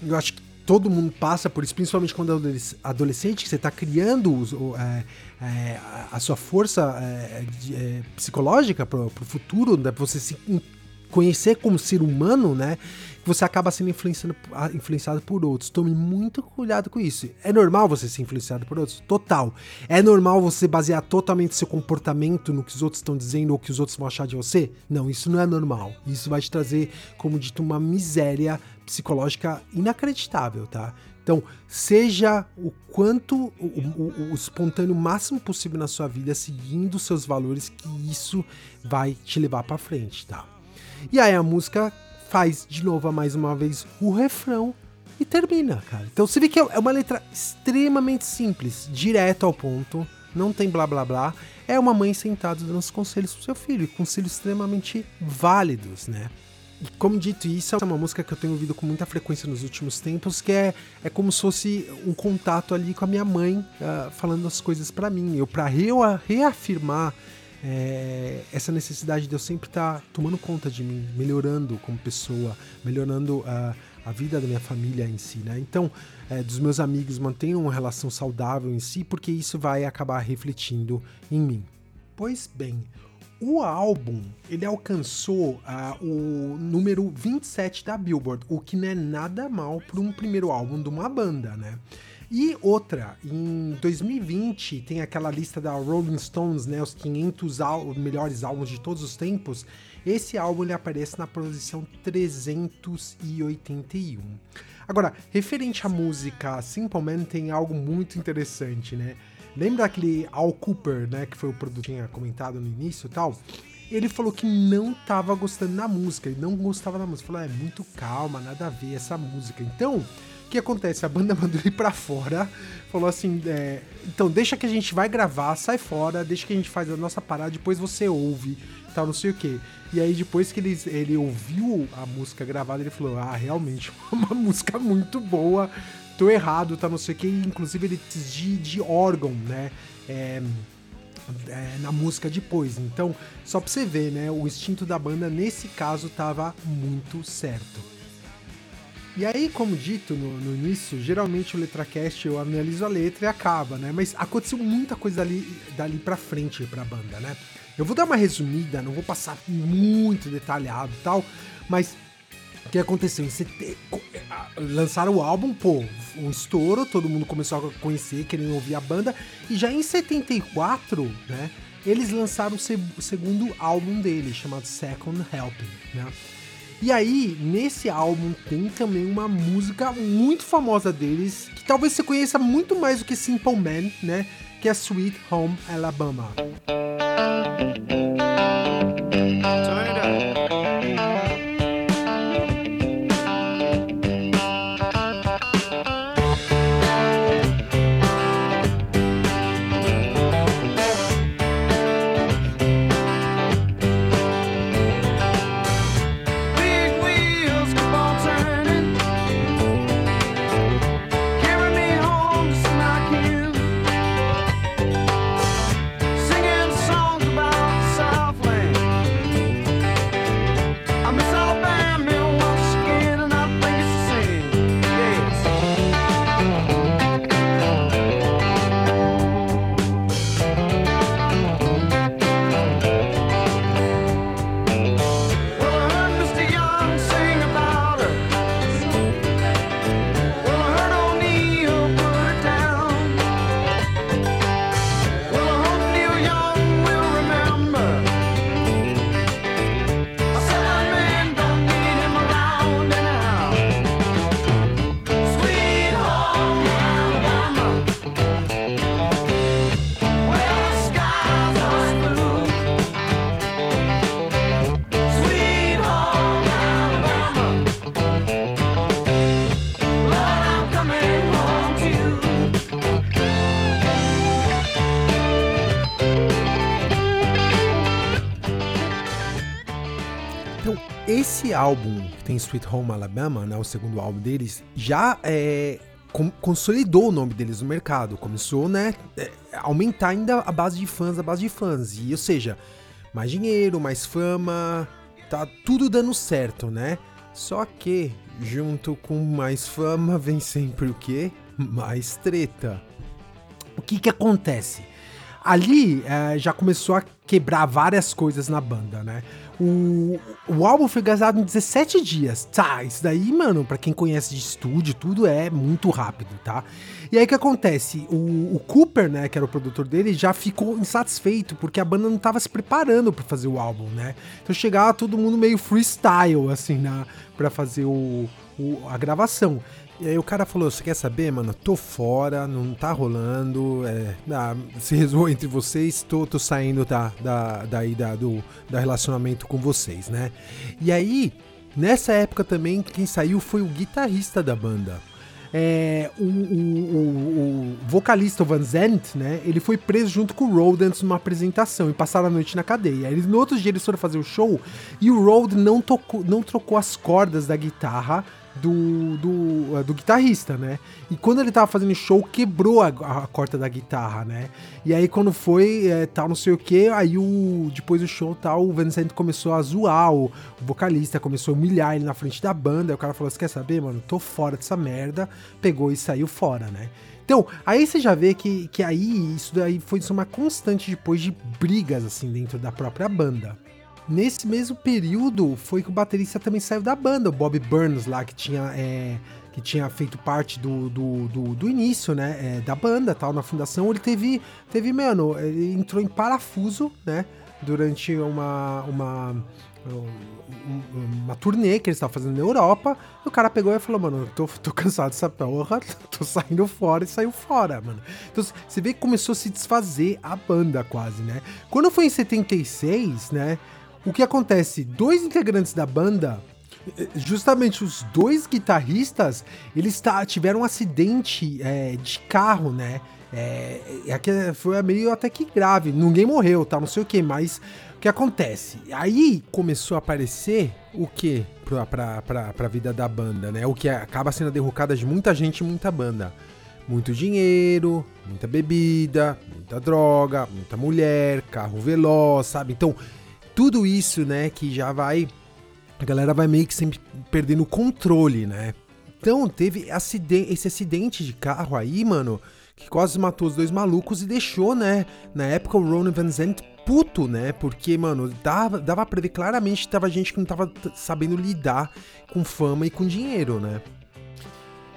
[0.00, 3.56] Eu acho que todo mundo passa por isso, principalmente quando é adolesc- adolescente, que você
[3.56, 5.04] está criando os- o- é,
[5.44, 5.80] é,
[6.12, 10.36] a- sua força é, de- é, psicológica para o futuro, né, pra você se
[11.10, 12.78] conhecer como ser humano, né?
[13.22, 15.70] Que você acaba sendo influenciado, por outros.
[15.70, 17.28] Tome muito cuidado com isso.
[17.44, 19.00] É normal você ser influenciado por outros?
[19.06, 19.54] Total.
[19.88, 23.70] É normal você basear totalmente seu comportamento no que os outros estão dizendo ou que
[23.70, 24.70] os outros vão achar de você?
[24.90, 25.92] Não, isso não é normal.
[26.06, 30.92] Isso vai te trazer, como dito, uma miséria psicológica inacreditável, tá?
[31.22, 37.24] Então, seja o quanto o, o- o espontâneo máximo possível na sua vida, seguindo seus
[37.24, 38.44] valores, que isso
[38.84, 40.44] vai te levar pra frente, tá?
[41.12, 41.92] E aí a música
[42.32, 44.74] faz de novo, mais uma vez, o refrão
[45.20, 46.06] e termina, cara.
[46.10, 50.86] Então você vê que é uma letra extremamente simples, direto ao ponto, não tem blá
[50.86, 51.34] blá blá.
[51.68, 56.30] É uma mãe sentada dando os conselhos pro seu filho, e conselhos extremamente válidos, né?
[56.80, 59.62] E como dito isso, é uma música que eu tenho ouvido com muita frequência nos
[59.62, 60.74] últimos tempos, que é,
[61.04, 64.90] é como se fosse um contato ali com a minha mãe, ah, falando as coisas
[64.90, 65.36] pra mim.
[65.36, 67.12] Eu, pra rea- reafirmar
[67.62, 73.44] é, essa necessidade de eu sempre estar tomando conta de mim, melhorando como pessoa, melhorando
[73.46, 75.58] ah, a vida da minha família em si, né?
[75.58, 75.90] Então,
[76.28, 81.02] é, dos meus amigos, mantenham uma relação saudável em si, porque isso vai acabar refletindo
[81.30, 81.64] em mim.
[82.16, 82.82] Pois bem,
[83.40, 89.48] o álbum ele alcançou ah, o número 27 da Billboard, o que não é nada
[89.48, 91.78] mal para um primeiro álbum de uma banda, né?
[92.34, 98.42] E outra, em 2020 tem aquela lista da Rolling Stones, né, os 500 ál- melhores
[98.42, 99.66] álbuns de todos os tempos.
[100.06, 104.18] Esse álbum ele aparece na posição 381.
[104.88, 109.14] Agora, referente à música Simple Man, tem algo muito interessante, né?
[109.54, 113.38] Lembra aquele Al Cooper, né, que foi o produtor tinha comentado no início e tal?
[113.90, 117.26] Ele falou que não tava gostando da música, ele não gostava da música.
[117.26, 119.62] Falou, "Ah, é muito calma, nada a ver essa música.
[119.62, 120.02] Então,
[120.52, 121.06] que acontece?
[121.06, 122.48] A banda mandou ele pra fora,
[122.90, 126.56] falou assim: é, então deixa que a gente vai gravar, sai fora, deixa que a
[126.56, 128.58] gente faz a nossa parada, depois você ouve,
[128.94, 129.58] tal, não sei o que.
[129.92, 134.34] E aí, depois que ele, ele ouviu a música gravada, ele falou: ah, realmente, uma
[134.34, 135.70] música muito boa,
[136.18, 137.26] tô errado, tá, não sei o que.
[137.26, 139.70] Inclusive, ele de, de órgão, né?
[140.08, 140.42] É,
[141.48, 142.76] é, na música depois.
[142.78, 144.30] Então, só pra você ver, né?
[144.30, 147.91] O instinto da banda nesse caso tava muito certo.
[149.14, 153.28] E aí, como dito no, no início, geralmente o LetraCast eu analiso a letra e
[153.28, 153.92] acaba, né?
[153.92, 155.46] Mas aconteceu muita coisa dali,
[155.76, 157.36] dali pra frente pra banda, né?
[157.76, 161.24] Eu vou dar uma resumida, não vou passar muito detalhado e tal,
[161.68, 161.94] mas
[162.64, 163.28] o que aconteceu?
[163.30, 163.76] Sete...
[164.56, 165.84] Lançaram o álbum, pô,
[166.16, 169.14] um estouro, todo mundo começou a conhecer, querendo ouvir a banda,
[169.50, 171.50] e já em 74, né,
[171.84, 176.06] eles lançaram o segundo álbum dele, chamado Second Helping, né?
[176.82, 182.40] E aí, nesse álbum tem também uma música muito famosa deles, que talvez você conheça
[182.40, 184.26] muito mais do que Simple Man, né?
[184.60, 186.32] Que é Sweet Home Alabama.
[186.36, 186.48] Turn
[189.86, 190.91] it up.
[282.32, 285.78] Tem Sweet Home Alabama, né, o segundo álbum deles, já é,
[286.40, 288.16] consolidou o nome deles no mercado.
[288.16, 291.98] Começou, né, é, aumentar ainda a base de fãs, a base de fãs.
[291.98, 292.56] E, ou seja,
[293.12, 294.88] mais dinheiro, mais fama,
[295.28, 296.96] tá tudo dando certo, né?
[297.34, 301.30] Só que, junto com mais fama, vem sempre o quê?
[301.56, 302.82] Mais treta.
[303.76, 304.82] O que que acontece?
[305.44, 309.22] Ali eh, já começou a quebrar várias coisas na banda, né?
[309.64, 312.44] O, o álbum foi gravado em 17 dias.
[312.50, 316.64] Tá, isso daí, mano, pra quem conhece de estúdio, tudo é muito rápido, tá?
[317.12, 318.06] E aí o que acontece?
[318.10, 322.08] O, o Cooper, né, que era o produtor dele, já ficou insatisfeito porque a banda
[322.08, 324.16] não tava se preparando pra fazer o álbum, né?
[324.42, 327.06] Então chegava todo mundo meio freestyle, assim, na,
[327.36, 329.60] pra fazer o, o- a gravação.
[330.00, 331.54] E aí o cara falou, você quer saber, mano?
[331.54, 337.12] Tô fora, não tá rolando, é, ah, se resolveu entre vocês, tô, tô saindo da,
[337.20, 340.32] da, daí da, do, da relacionamento com vocês, né?
[340.80, 341.32] E aí,
[341.76, 344.98] nessa época também, quem saiu foi o guitarrista da banda.
[345.54, 349.40] É, o, o- o- o vocalista Van Zandt, né?
[349.44, 353.06] Ele foi preso junto com o Rodents numa apresentação e passaram a noite na cadeia.
[353.08, 354.58] Eles, no outro dia eles foram fazer o show
[355.00, 358.24] e o Rod não, tocou, não trocou as cordas da guitarra
[358.56, 360.78] do, do, eh, do guitarrista, né?
[361.10, 364.48] E quando ele tava fazendo show, quebrou a, a da guitarra, né?
[364.84, 368.34] E aí quando foi, é, tal, não sei o que, aí o, depois do show,
[368.34, 372.42] tal, o Vincent começou a zoar o, o vocalista, começou a humilhar ele na frente
[372.42, 374.02] da banda, aí o cara falou, você quer saber, mano?
[374.06, 375.28] Tô fora dessa merda,
[375.60, 376.88] pegou e saiu fora, né?
[377.24, 381.34] Então, aí você já vê que, que aí isso daí foi uma constante depois de
[381.58, 383.56] brigas, assim, dentro da própria banda.
[384.08, 388.24] Nesse mesmo período foi que o baterista também saiu da banda, o Bob Burns lá,
[388.24, 389.16] que tinha, é,
[389.52, 393.42] que tinha feito parte do, do, do, do início, né, é, da banda, tal, na
[393.42, 393.88] fundação.
[393.90, 397.24] Ele teve, teve, mano, ele entrou em parafuso, né,
[397.62, 399.36] durante uma, uma,
[399.86, 400.32] um-
[401.24, 402.96] uma turnê que eles estavam fazendo na Europa.
[403.24, 405.80] O cara pegou e falou, mano, tô, tô cansado dessa porra,
[406.10, 408.00] tô saindo fora e saiu fora, mano.
[408.30, 411.40] Então você vê que começou a se desfazer a banda quase, né?
[411.70, 413.58] Quando foi em 76, né?
[414.04, 414.84] O que acontece?
[414.84, 416.40] Dois integrantes da banda,
[416.98, 419.44] eh, justamente os dois guitarristas,
[419.76, 423.00] eles tiveram um acidente é, de carro, né?
[423.32, 425.92] É, é foi meio até que grave.
[425.92, 426.78] Ninguém morreu, tá?
[426.78, 427.60] Não sei o que, mas
[427.96, 428.78] o que acontece?
[428.92, 433.66] Aí começou a aparecer o que pra, pra, pra, pra vida da banda, né?
[433.66, 436.32] O que acaba sendo a derrocada de muita gente e muita banda.
[436.86, 442.72] Muito dinheiro, muita bebida, muita droga, muita mulher, carro veloz, sabe?
[442.72, 442.94] Então,
[443.54, 445.28] tudo isso, né, que já vai.
[445.98, 447.00] A galera vai meio que sempre
[447.30, 448.74] perdendo o controle, né?
[449.20, 452.40] Então, teve aciden- esse acidente de carro aí, mano,
[452.74, 455.06] que quase matou os dois malucos e deixou, né?
[455.32, 457.52] Na época, o Ronan Van Zandt puto, né?
[457.52, 461.92] Porque, mano, dava, dava pra ver claramente que tava gente que não tava sabendo lidar
[462.32, 463.80] com fama e com dinheiro, né?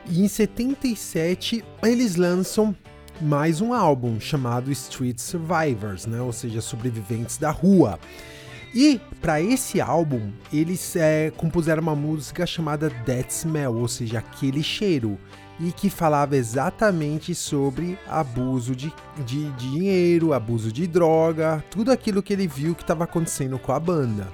[0.08, 2.76] E em 77 eles lançam
[3.22, 6.20] mais um álbum chamado Street Survivors, né?
[6.22, 8.00] Ou seja, sobreviventes da rua.
[8.76, 14.62] E para esse álbum eles é, compuseram uma música chamada That Smell, ou seja, aquele
[14.62, 15.18] cheiro,
[15.58, 18.94] e que falava exatamente sobre abuso de,
[19.26, 23.80] de dinheiro, abuso de droga, tudo aquilo que ele viu que estava acontecendo com a
[23.80, 24.28] banda.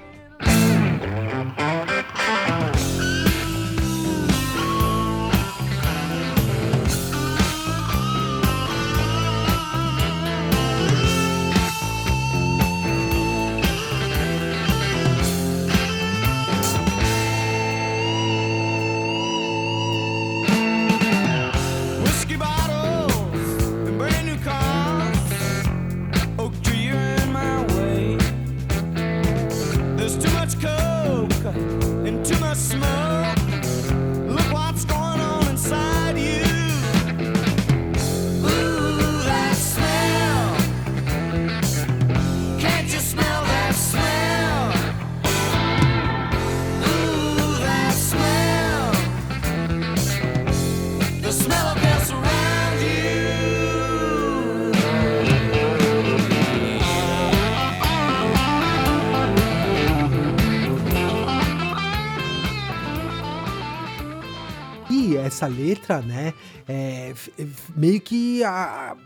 [65.82, 66.32] Letra, né,
[66.68, 67.32] é, f-
[67.76, 68.96] meio que a-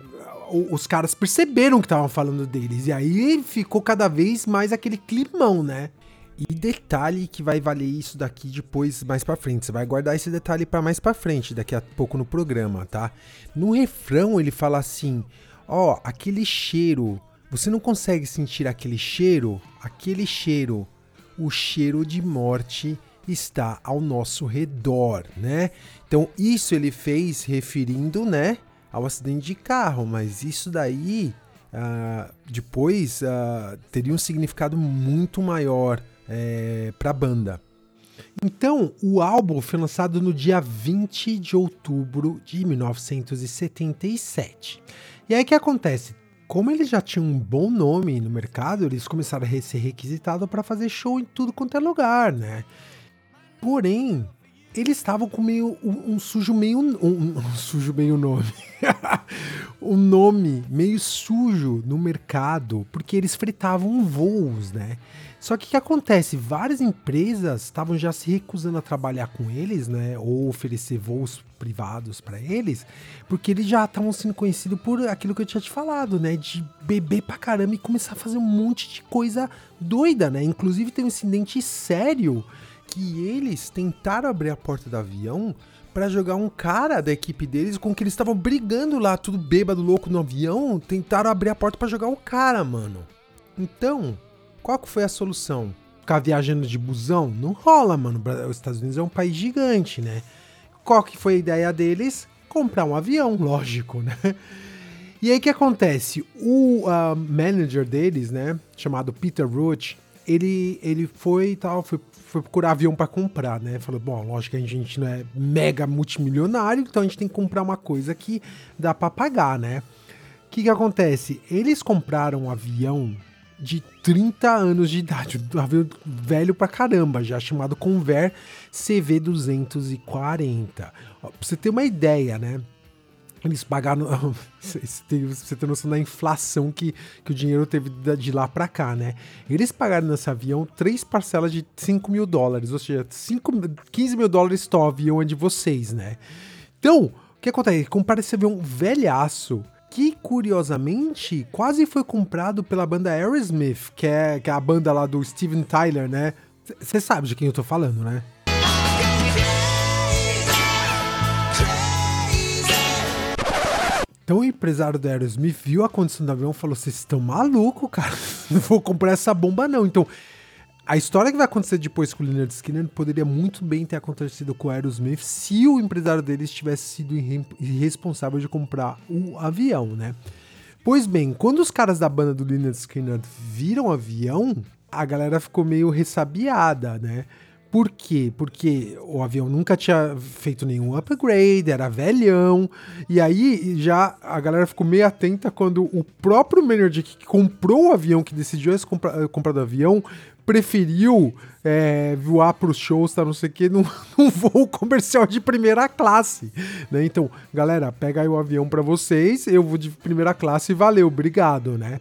[0.51, 2.87] o- os caras perceberam que estavam falando deles.
[2.87, 5.91] E aí ficou cada vez mais aquele climão, né?
[6.39, 9.65] E detalhe que vai valer isso daqui depois, mais pra frente.
[9.65, 13.11] Você vai guardar esse detalhe pra mais pra frente, daqui a pouco no programa, tá?
[13.55, 15.25] No refrão ele fala assim:
[15.67, 17.19] Ó, aquele cheiro.
[17.51, 19.61] Você não consegue sentir aquele cheiro?
[19.83, 20.87] Aquele cheiro.
[21.39, 22.99] o cheiro de morte
[23.29, 25.71] está ao nosso redor, né?
[26.07, 28.59] Então isso ele fez referindo, né,
[28.93, 31.35] ao acidente de carro, mas isso daí
[31.73, 37.61] uh, depois uh, teria um significado muito maior é, para a banda.
[38.43, 44.83] Então, o álbum foi lançado no dia 20 de outubro de 1977.
[45.29, 46.15] E aí o que acontece?
[46.47, 50.63] Como eles já tinham um bom nome no mercado, eles começaram a ser requisitados para
[50.63, 52.65] fazer show em tudo quanto é lugar, né?
[53.61, 54.29] Porém,
[54.77, 58.53] eles estavam com meio um, um, sujo meio um, um sujo meio nome.
[59.81, 64.99] um nome meio sujo no mercado, porque eles fretavam voos, né?
[65.39, 66.37] Só que o que acontece?
[66.37, 70.19] Várias empresas estavam já se recusando a trabalhar com eles, né?
[70.19, 72.85] Ou oferecer voos privados para eles,
[73.29, 76.37] porque eles já estavam sendo conhecidos por aquilo que eu tinha te falado, né?
[76.37, 79.49] De beber pra caramba e começar a fazer um monte de coisa
[79.81, 80.43] doida, né?
[80.43, 82.45] Inclusive tem um incidente sério
[82.87, 85.55] que eles tentaram abrir a porta do avião
[85.93, 89.83] para jogar um cara da equipe deles com que eles estavam brigando lá, tudo bêbado,
[89.83, 93.07] louco no avião, tentaram abrir a porta para jogar o cara, mano.
[93.59, 94.19] Então,
[94.63, 95.75] qual que foi a solução?
[96.01, 97.29] Ficar viajando de busão?
[97.29, 98.23] Não rola, mano.
[98.49, 100.23] Os Estados Unidos é um país gigante, né?
[100.85, 102.29] Qual que foi a ideia deles?
[102.49, 104.17] Comprar um avião, lógico, né?
[105.23, 106.25] E aí o que acontece?
[106.37, 109.97] O uh, manager deles, né, chamado Peter Roach,
[110.29, 113.79] ele, ele foi tal, foi, foi procurar avião para comprar, né?
[113.79, 117.35] Falou, bom, lógico que a gente não é mega multimilionário, então a gente tem que
[117.35, 118.43] comprar uma coisa que
[118.79, 119.83] dá para pagar, né?
[120.47, 121.41] O que que acontece?
[121.51, 123.17] Eles compraram um avião
[123.59, 128.35] de 30 anos de idade, um avião velho pra caramba, já chamado Convair
[128.73, 130.93] CV240.
[131.23, 132.61] Ó, pra você ter uma ideia, né?
[133.47, 134.07] Eles pagaram.
[134.61, 136.95] você tem noção da inflação que,
[137.25, 139.15] que o dinheiro teve de lá para cá, né?
[139.49, 143.53] Eles pagaram nesse avião três parcelas de 5 mil dólares, ou seja, 5,
[143.91, 146.17] 15 mil dólares só avião é de vocês, né?
[146.79, 147.89] Então, o que acontece?
[147.89, 154.51] Compara esse avião velhaço que curiosamente quase foi comprado pela banda Aerosmith, que é, que
[154.51, 156.35] é a banda lá do Steven Tyler, né?
[156.81, 158.23] Você sabe de quem eu tô falando, né?
[164.27, 167.89] Então o empresário do Aerosmith viu a condição do avião e falou: vocês estão malucos,
[167.93, 168.13] cara.
[168.51, 169.87] Não vou comprar essa bomba, não.
[169.87, 170.05] Então,
[170.85, 174.53] a história que vai acontecer depois com o Leonard Skinner poderia muito bem ter acontecido
[174.53, 177.17] com o Aerosmith se o empresário deles tivesse sido
[177.61, 180.13] irresponsável de comprar o avião, né?
[180.83, 184.57] Pois bem, quando os caras da banda do Leonard Skinner viram o avião,
[184.91, 187.27] a galera ficou meio ressabiada, né?
[187.71, 188.33] Por quê?
[188.37, 192.71] Porque o avião nunca tinha feito nenhum upgrade, era velhão,
[193.09, 197.93] e aí já a galera ficou meio atenta quando o próprio manager que comprou o
[197.93, 200.03] avião, que decidiu esse compra, comprar do avião,
[200.47, 203.85] preferiu é, voar para os shows, tá, não sei o que, num,
[204.17, 206.53] num voo comercial de primeira classe.
[206.91, 207.05] Né?
[207.05, 211.09] Então, galera, pega aí o avião para vocês, eu vou de primeira classe e valeu,
[211.09, 212.01] obrigado, né?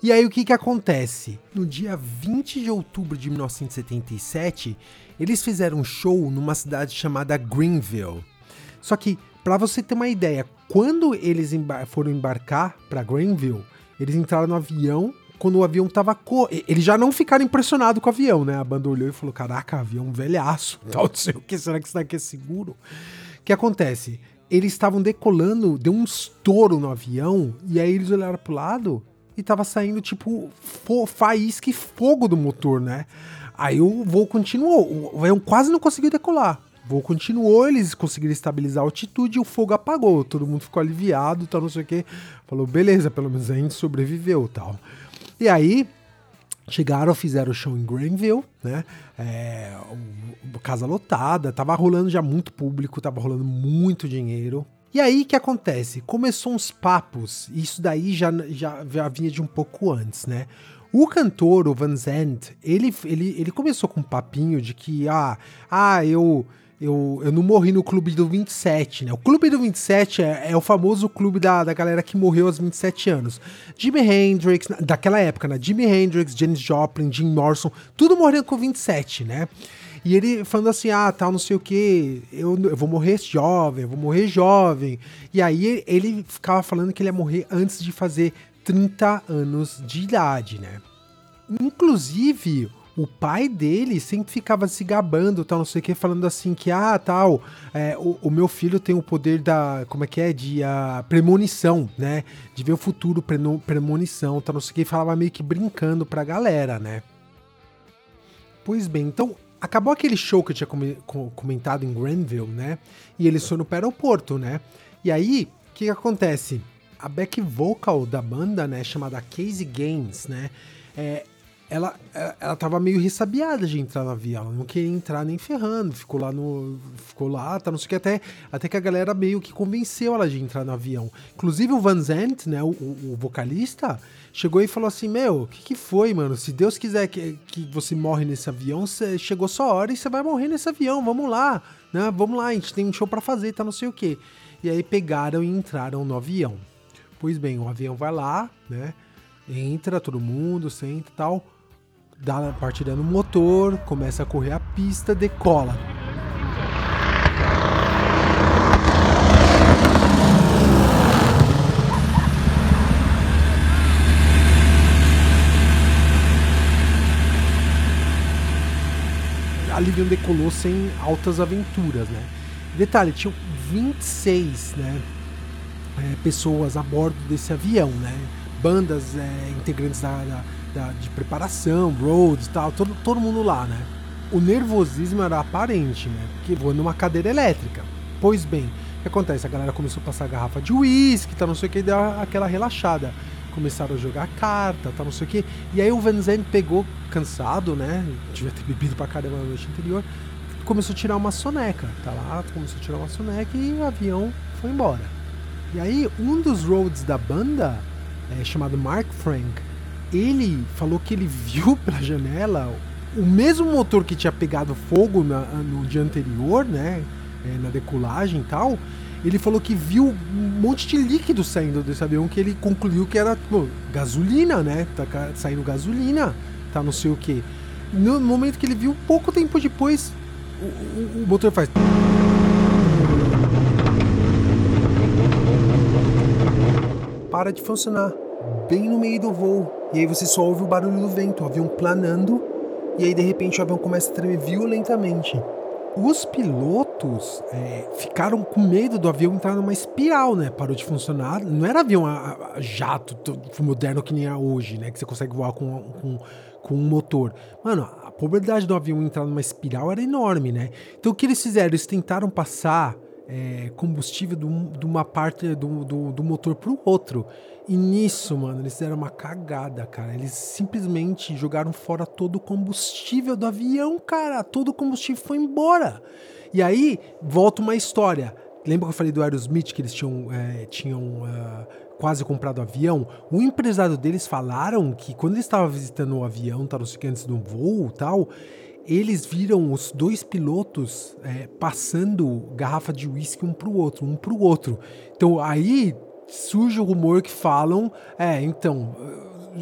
[0.00, 1.40] E aí o que que acontece?
[1.52, 4.76] No dia 20 de outubro de 1977,
[5.18, 8.24] eles fizeram um show numa cidade chamada Greenville.
[8.80, 13.64] Só que, para você ter uma ideia, quando eles embar foram embarcar para Greenville,
[13.98, 16.14] eles entraram no avião quando o avião tava.
[16.14, 16.48] Co...
[16.68, 18.54] Eles já não ficaram impressionados com o avião, né?
[18.54, 21.86] A banda olhou e falou: Caraca, avião velhaço, tal, não sei o que, será que
[21.86, 22.76] isso daqui é seguro?
[23.40, 24.20] O que acontece?
[24.48, 29.02] Eles estavam decolando, deu um estouro no avião, e aí eles olharam pro lado
[29.38, 30.50] e tava saindo tipo
[31.06, 33.06] faísca e fogo do motor, né?
[33.56, 36.60] Aí o voo continuou, o avião quase não conseguiu decolar.
[36.84, 40.24] O voo continuou, eles conseguiram estabilizar a altitude e o fogo apagou.
[40.24, 42.04] Todo mundo ficou aliviado, tal, não sei o que.
[42.46, 44.78] Falou, beleza, pelo menos a gente sobreviveu tal.
[45.38, 45.88] E aí,
[46.68, 48.84] chegaram, fizeram o show em Greenville, né?
[49.18, 49.76] É,
[50.62, 54.66] casa lotada, tava rolando já muito público, tava rolando muito dinheiro.
[54.92, 56.00] E aí que acontece?
[56.02, 60.46] Começou uns papos, isso daí já, já, já vinha de um pouco antes, né?
[60.90, 65.36] O cantor, o Van Zandt, ele, ele, ele começou com um papinho de que, ah,
[65.70, 66.46] ah eu
[66.80, 69.12] eu, eu não morri no clube do 27, né?
[69.12, 72.58] O clube do 27 é, é o famoso clube da, da galera que morreu aos
[72.58, 73.40] 27 anos.
[73.76, 75.58] Jimi Hendrix, daquela época, né?
[75.60, 79.48] Jimi Hendrix, Janis Joplin, Jim Morrison, tudo morrendo com 27, né?
[80.04, 83.82] E ele falando assim, ah, tal, não sei o que, eu, eu vou morrer jovem,
[83.82, 84.98] eu vou morrer jovem.
[85.32, 88.32] E aí ele ficava falando que ele ia morrer antes de fazer
[88.64, 90.80] 30 anos de idade, né?
[91.60, 96.52] Inclusive, o pai dele sempre ficava se gabando, tal, não sei o que, falando assim
[96.52, 97.40] que, ah, tal,
[97.72, 101.04] é, o, o, meu filho tem o poder da, como é que é, de a
[101.08, 102.24] premonição, né,
[102.54, 103.22] de ver o futuro,
[103.64, 107.02] premonição, tal, não sei o que, falava meio que brincando pra galera, né.
[108.64, 112.78] Pois bem, então acabou aquele show que eu tinha come- co- comentado em Granville, né?
[113.18, 114.60] E eles foram para o aeroporto, né?
[115.04, 116.60] E aí, o que, que acontece?
[116.98, 120.50] A back vocal da banda, né, chamada Casey Gaines, né?
[120.96, 121.24] É,
[121.70, 125.36] ela, é, ela tava meio ressabiada de entrar no avião, ela não queria entrar nem
[125.36, 126.78] ferrando, ficou lá no.
[126.96, 130.14] Ficou lá, tá, não sei o que, até, até que a galera meio que convenceu
[130.14, 131.10] ela de entrar no avião.
[131.34, 134.00] Inclusive o Van Zandt, né, o, o- vocalista,
[134.32, 136.36] chegou e falou assim: Meu, o que, que foi, mano?
[136.36, 140.08] Se Deus quiser que, que você morre nesse avião, cê- chegou sua hora e você
[140.08, 141.60] vai morrer nesse avião, vamos lá,
[141.92, 142.10] né?
[142.16, 144.18] Vamos lá, a gente tem um show pra fazer, tá não sei o que.
[144.62, 146.56] E aí pegaram e entraram no avião.
[147.20, 148.94] Pois bem, o avião vai lá, né?
[149.48, 151.44] Entra todo mundo, senta e tal.
[152.20, 155.76] Dá a partida no motor, começa a correr a pista, decola.
[169.74, 172.22] A Livian decolou sem altas aventuras, né?
[172.76, 173.34] Detalhe, tinham
[173.70, 175.00] 26, né?
[175.98, 178.16] é, pessoas a bordo desse avião, né?
[178.62, 180.44] Bandas, é, integrantes da, da-
[180.74, 183.80] da- de preparação, roads e tal, todo, todo mundo lá, né?
[184.30, 186.20] O nervosismo era aparente, né?
[186.38, 187.82] Porque voando numa cadeira elétrica.
[188.20, 188.64] Pois bem,
[188.98, 189.46] o que acontece?
[189.46, 191.98] A galera começou a passar garrafa de uísque, tá, não sei o que, e deu
[192.20, 193.12] aquela relaxada.
[193.54, 195.44] Começaram a jogar carta, tá, não sei o que.
[195.74, 198.04] E aí o Van Zandt pegou, cansado, né?
[198.34, 200.04] Devia ter bebido pra caramba na noite anterior.
[200.64, 204.30] Começou a tirar uma soneca, tá lá, começou a tirar uma soneca e o avião
[204.60, 205.00] foi embora.
[205.74, 207.78] E aí, um dos roads da banda,
[208.38, 209.62] é, chamado Mark Frank,
[210.12, 212.72] ele falou que ele viu pela janela
[213.16, 217.02] o mesmo motor que tinha pegado fogo na- no dia anterior, né?
[217.44, 218.76] é, na decolagem e tal.
[219.24, 223.16] Ele falou que viu um monte de líquido saindo desse avião que ele concluiu que
[223.18, 223.38] era
[223.92, 224.86] gasolina, né?
[224.96, 226.34] Tá saindo gasolina,
[226.72, 227.42] tá não sei o que.
[227.92, 230.12] No momento que ele viu, pouco tempo depois,
[230.60, 231.68] o, o- o motor faz.
[237.30, 238.12] para de funcionar
[238.68, 239.70] bem no meio do voo.
[239.92, 242.42] E aí você só ouve o barulho do vento, o avião planando,
[242.98, 245.40] e aí de repente o avião começa a tremer violentamente.
[245.96, 250.48] Os pilotos é, ficaram com medo do avião entrar numa espiral, né?
[250.50, 251.42] Parou de funcionar.
[251.42, 253.16] Não era avião a, a- jato
[253.60, 254.90] moderno que nem é hoje, né?
[254.90, 256.18] Que você consegue voar com, com,
[256.62, 257.34] com um motor.
[257.64, 260.70] Mano, a probabilidade do avião entrar numa espiral era enorme, né?
[261.00, 261.68] Então o que eles fizeram?
[261.68, 262.94] Eles tentaram passar
[263.28, 267.26] é, combustível de um- uma parte do, do, do motor pro outro.
[267.68, 270.14] E nisso, mano, eles fizeram uma cagada, cara.
[270.14, 274.42] Eles simplesmente jogaram fora todo o combustível do avião, cara.
[274.42, 276.02] Todo o combustível foi embora.
[276.52, 278.34] E aí, volta uma história.
[278.66, 281.66] Lembra que eu falei do Aerosmith que eles tinham, é, tinham ah,
[281.98, 283.06] quase comprado avião?
[283.30, 287.10] O empresário deles falaram que quando eles estavam visitando o avião, tá, não sei o
[287.10, 288.28] antes do voo tal,
[288.88, 294.38] eles viram os dois pilotos é, passando garrafa de uísque um pro outro, um pro
[294.38, 294.78] outro.
[295.14, 295.94] Então aí
[296.26, 298.96] surge o rumor que falam, é, então,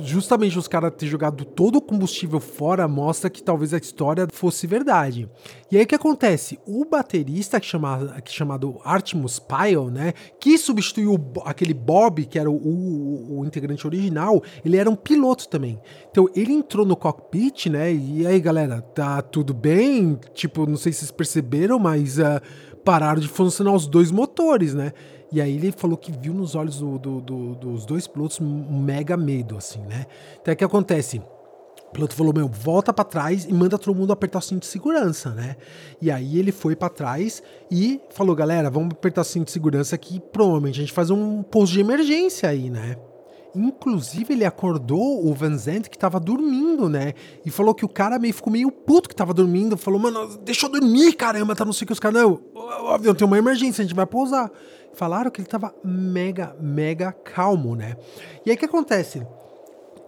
[0.05, 4.67] justamente os caras ter jogado todo o combustível fora mostra que talvez a história fosse
[4.67, 5.29] verdade.
[5.71, 6.59] E aí o que acontece?
[6.67, 12.51] O baterista que, chama, que chamado Artemus Pyle, né, que substituiu aquele Bob, que era
[12.51, 15.81] o, o- o integrante original, ele era um piloto também.
[16.11, 20.19] Então ele entrou no cockpit, né, e aí galera, tá tudo bem?
[20.35, 22.41] Tipo, não sei se vocês perceberam, mas ah,
[22.85, 24.93] pararam de funcionar os dois motores, né?
[25.33, 28.81] E aí ele falou que viu nos olhos do- do- do- dos dois pilotos um
[28.81, 30.07] mega medo, assim, né?
[30.41, 31.21] Então o que acontece?
[31.89, 34.67] O piloto falou, meu, volta pra trás e manda todo mundo apertar o cinto de
[34.67, 35.57] segurança, né?
[36.01, 39.97] E aí ele foi pra trás e falou, galera, vamos apertar o cinto de segurança
[39.97, 42.97] que provavelmente a gente faz um pouso de emergência aí, né?
[43.55, 47.15] Inclusive, ele acordou o Van Zandt que tava dormindo, né?
[47.45, 49.79] E falou que o cara meio ficou meio puto que tava dormindo.
[49.79, 52.21] Falou, mano, deixa eu dormir, caramba, tá não sei o que os caras.
[52.21, 54.51] Não, o avião tem uma emergência, a gente vai pousar.
[54.97, 57.97] Falaram que ele tava mega, mega calmo, né?
[58.45, 59.23] E aí o que acontece?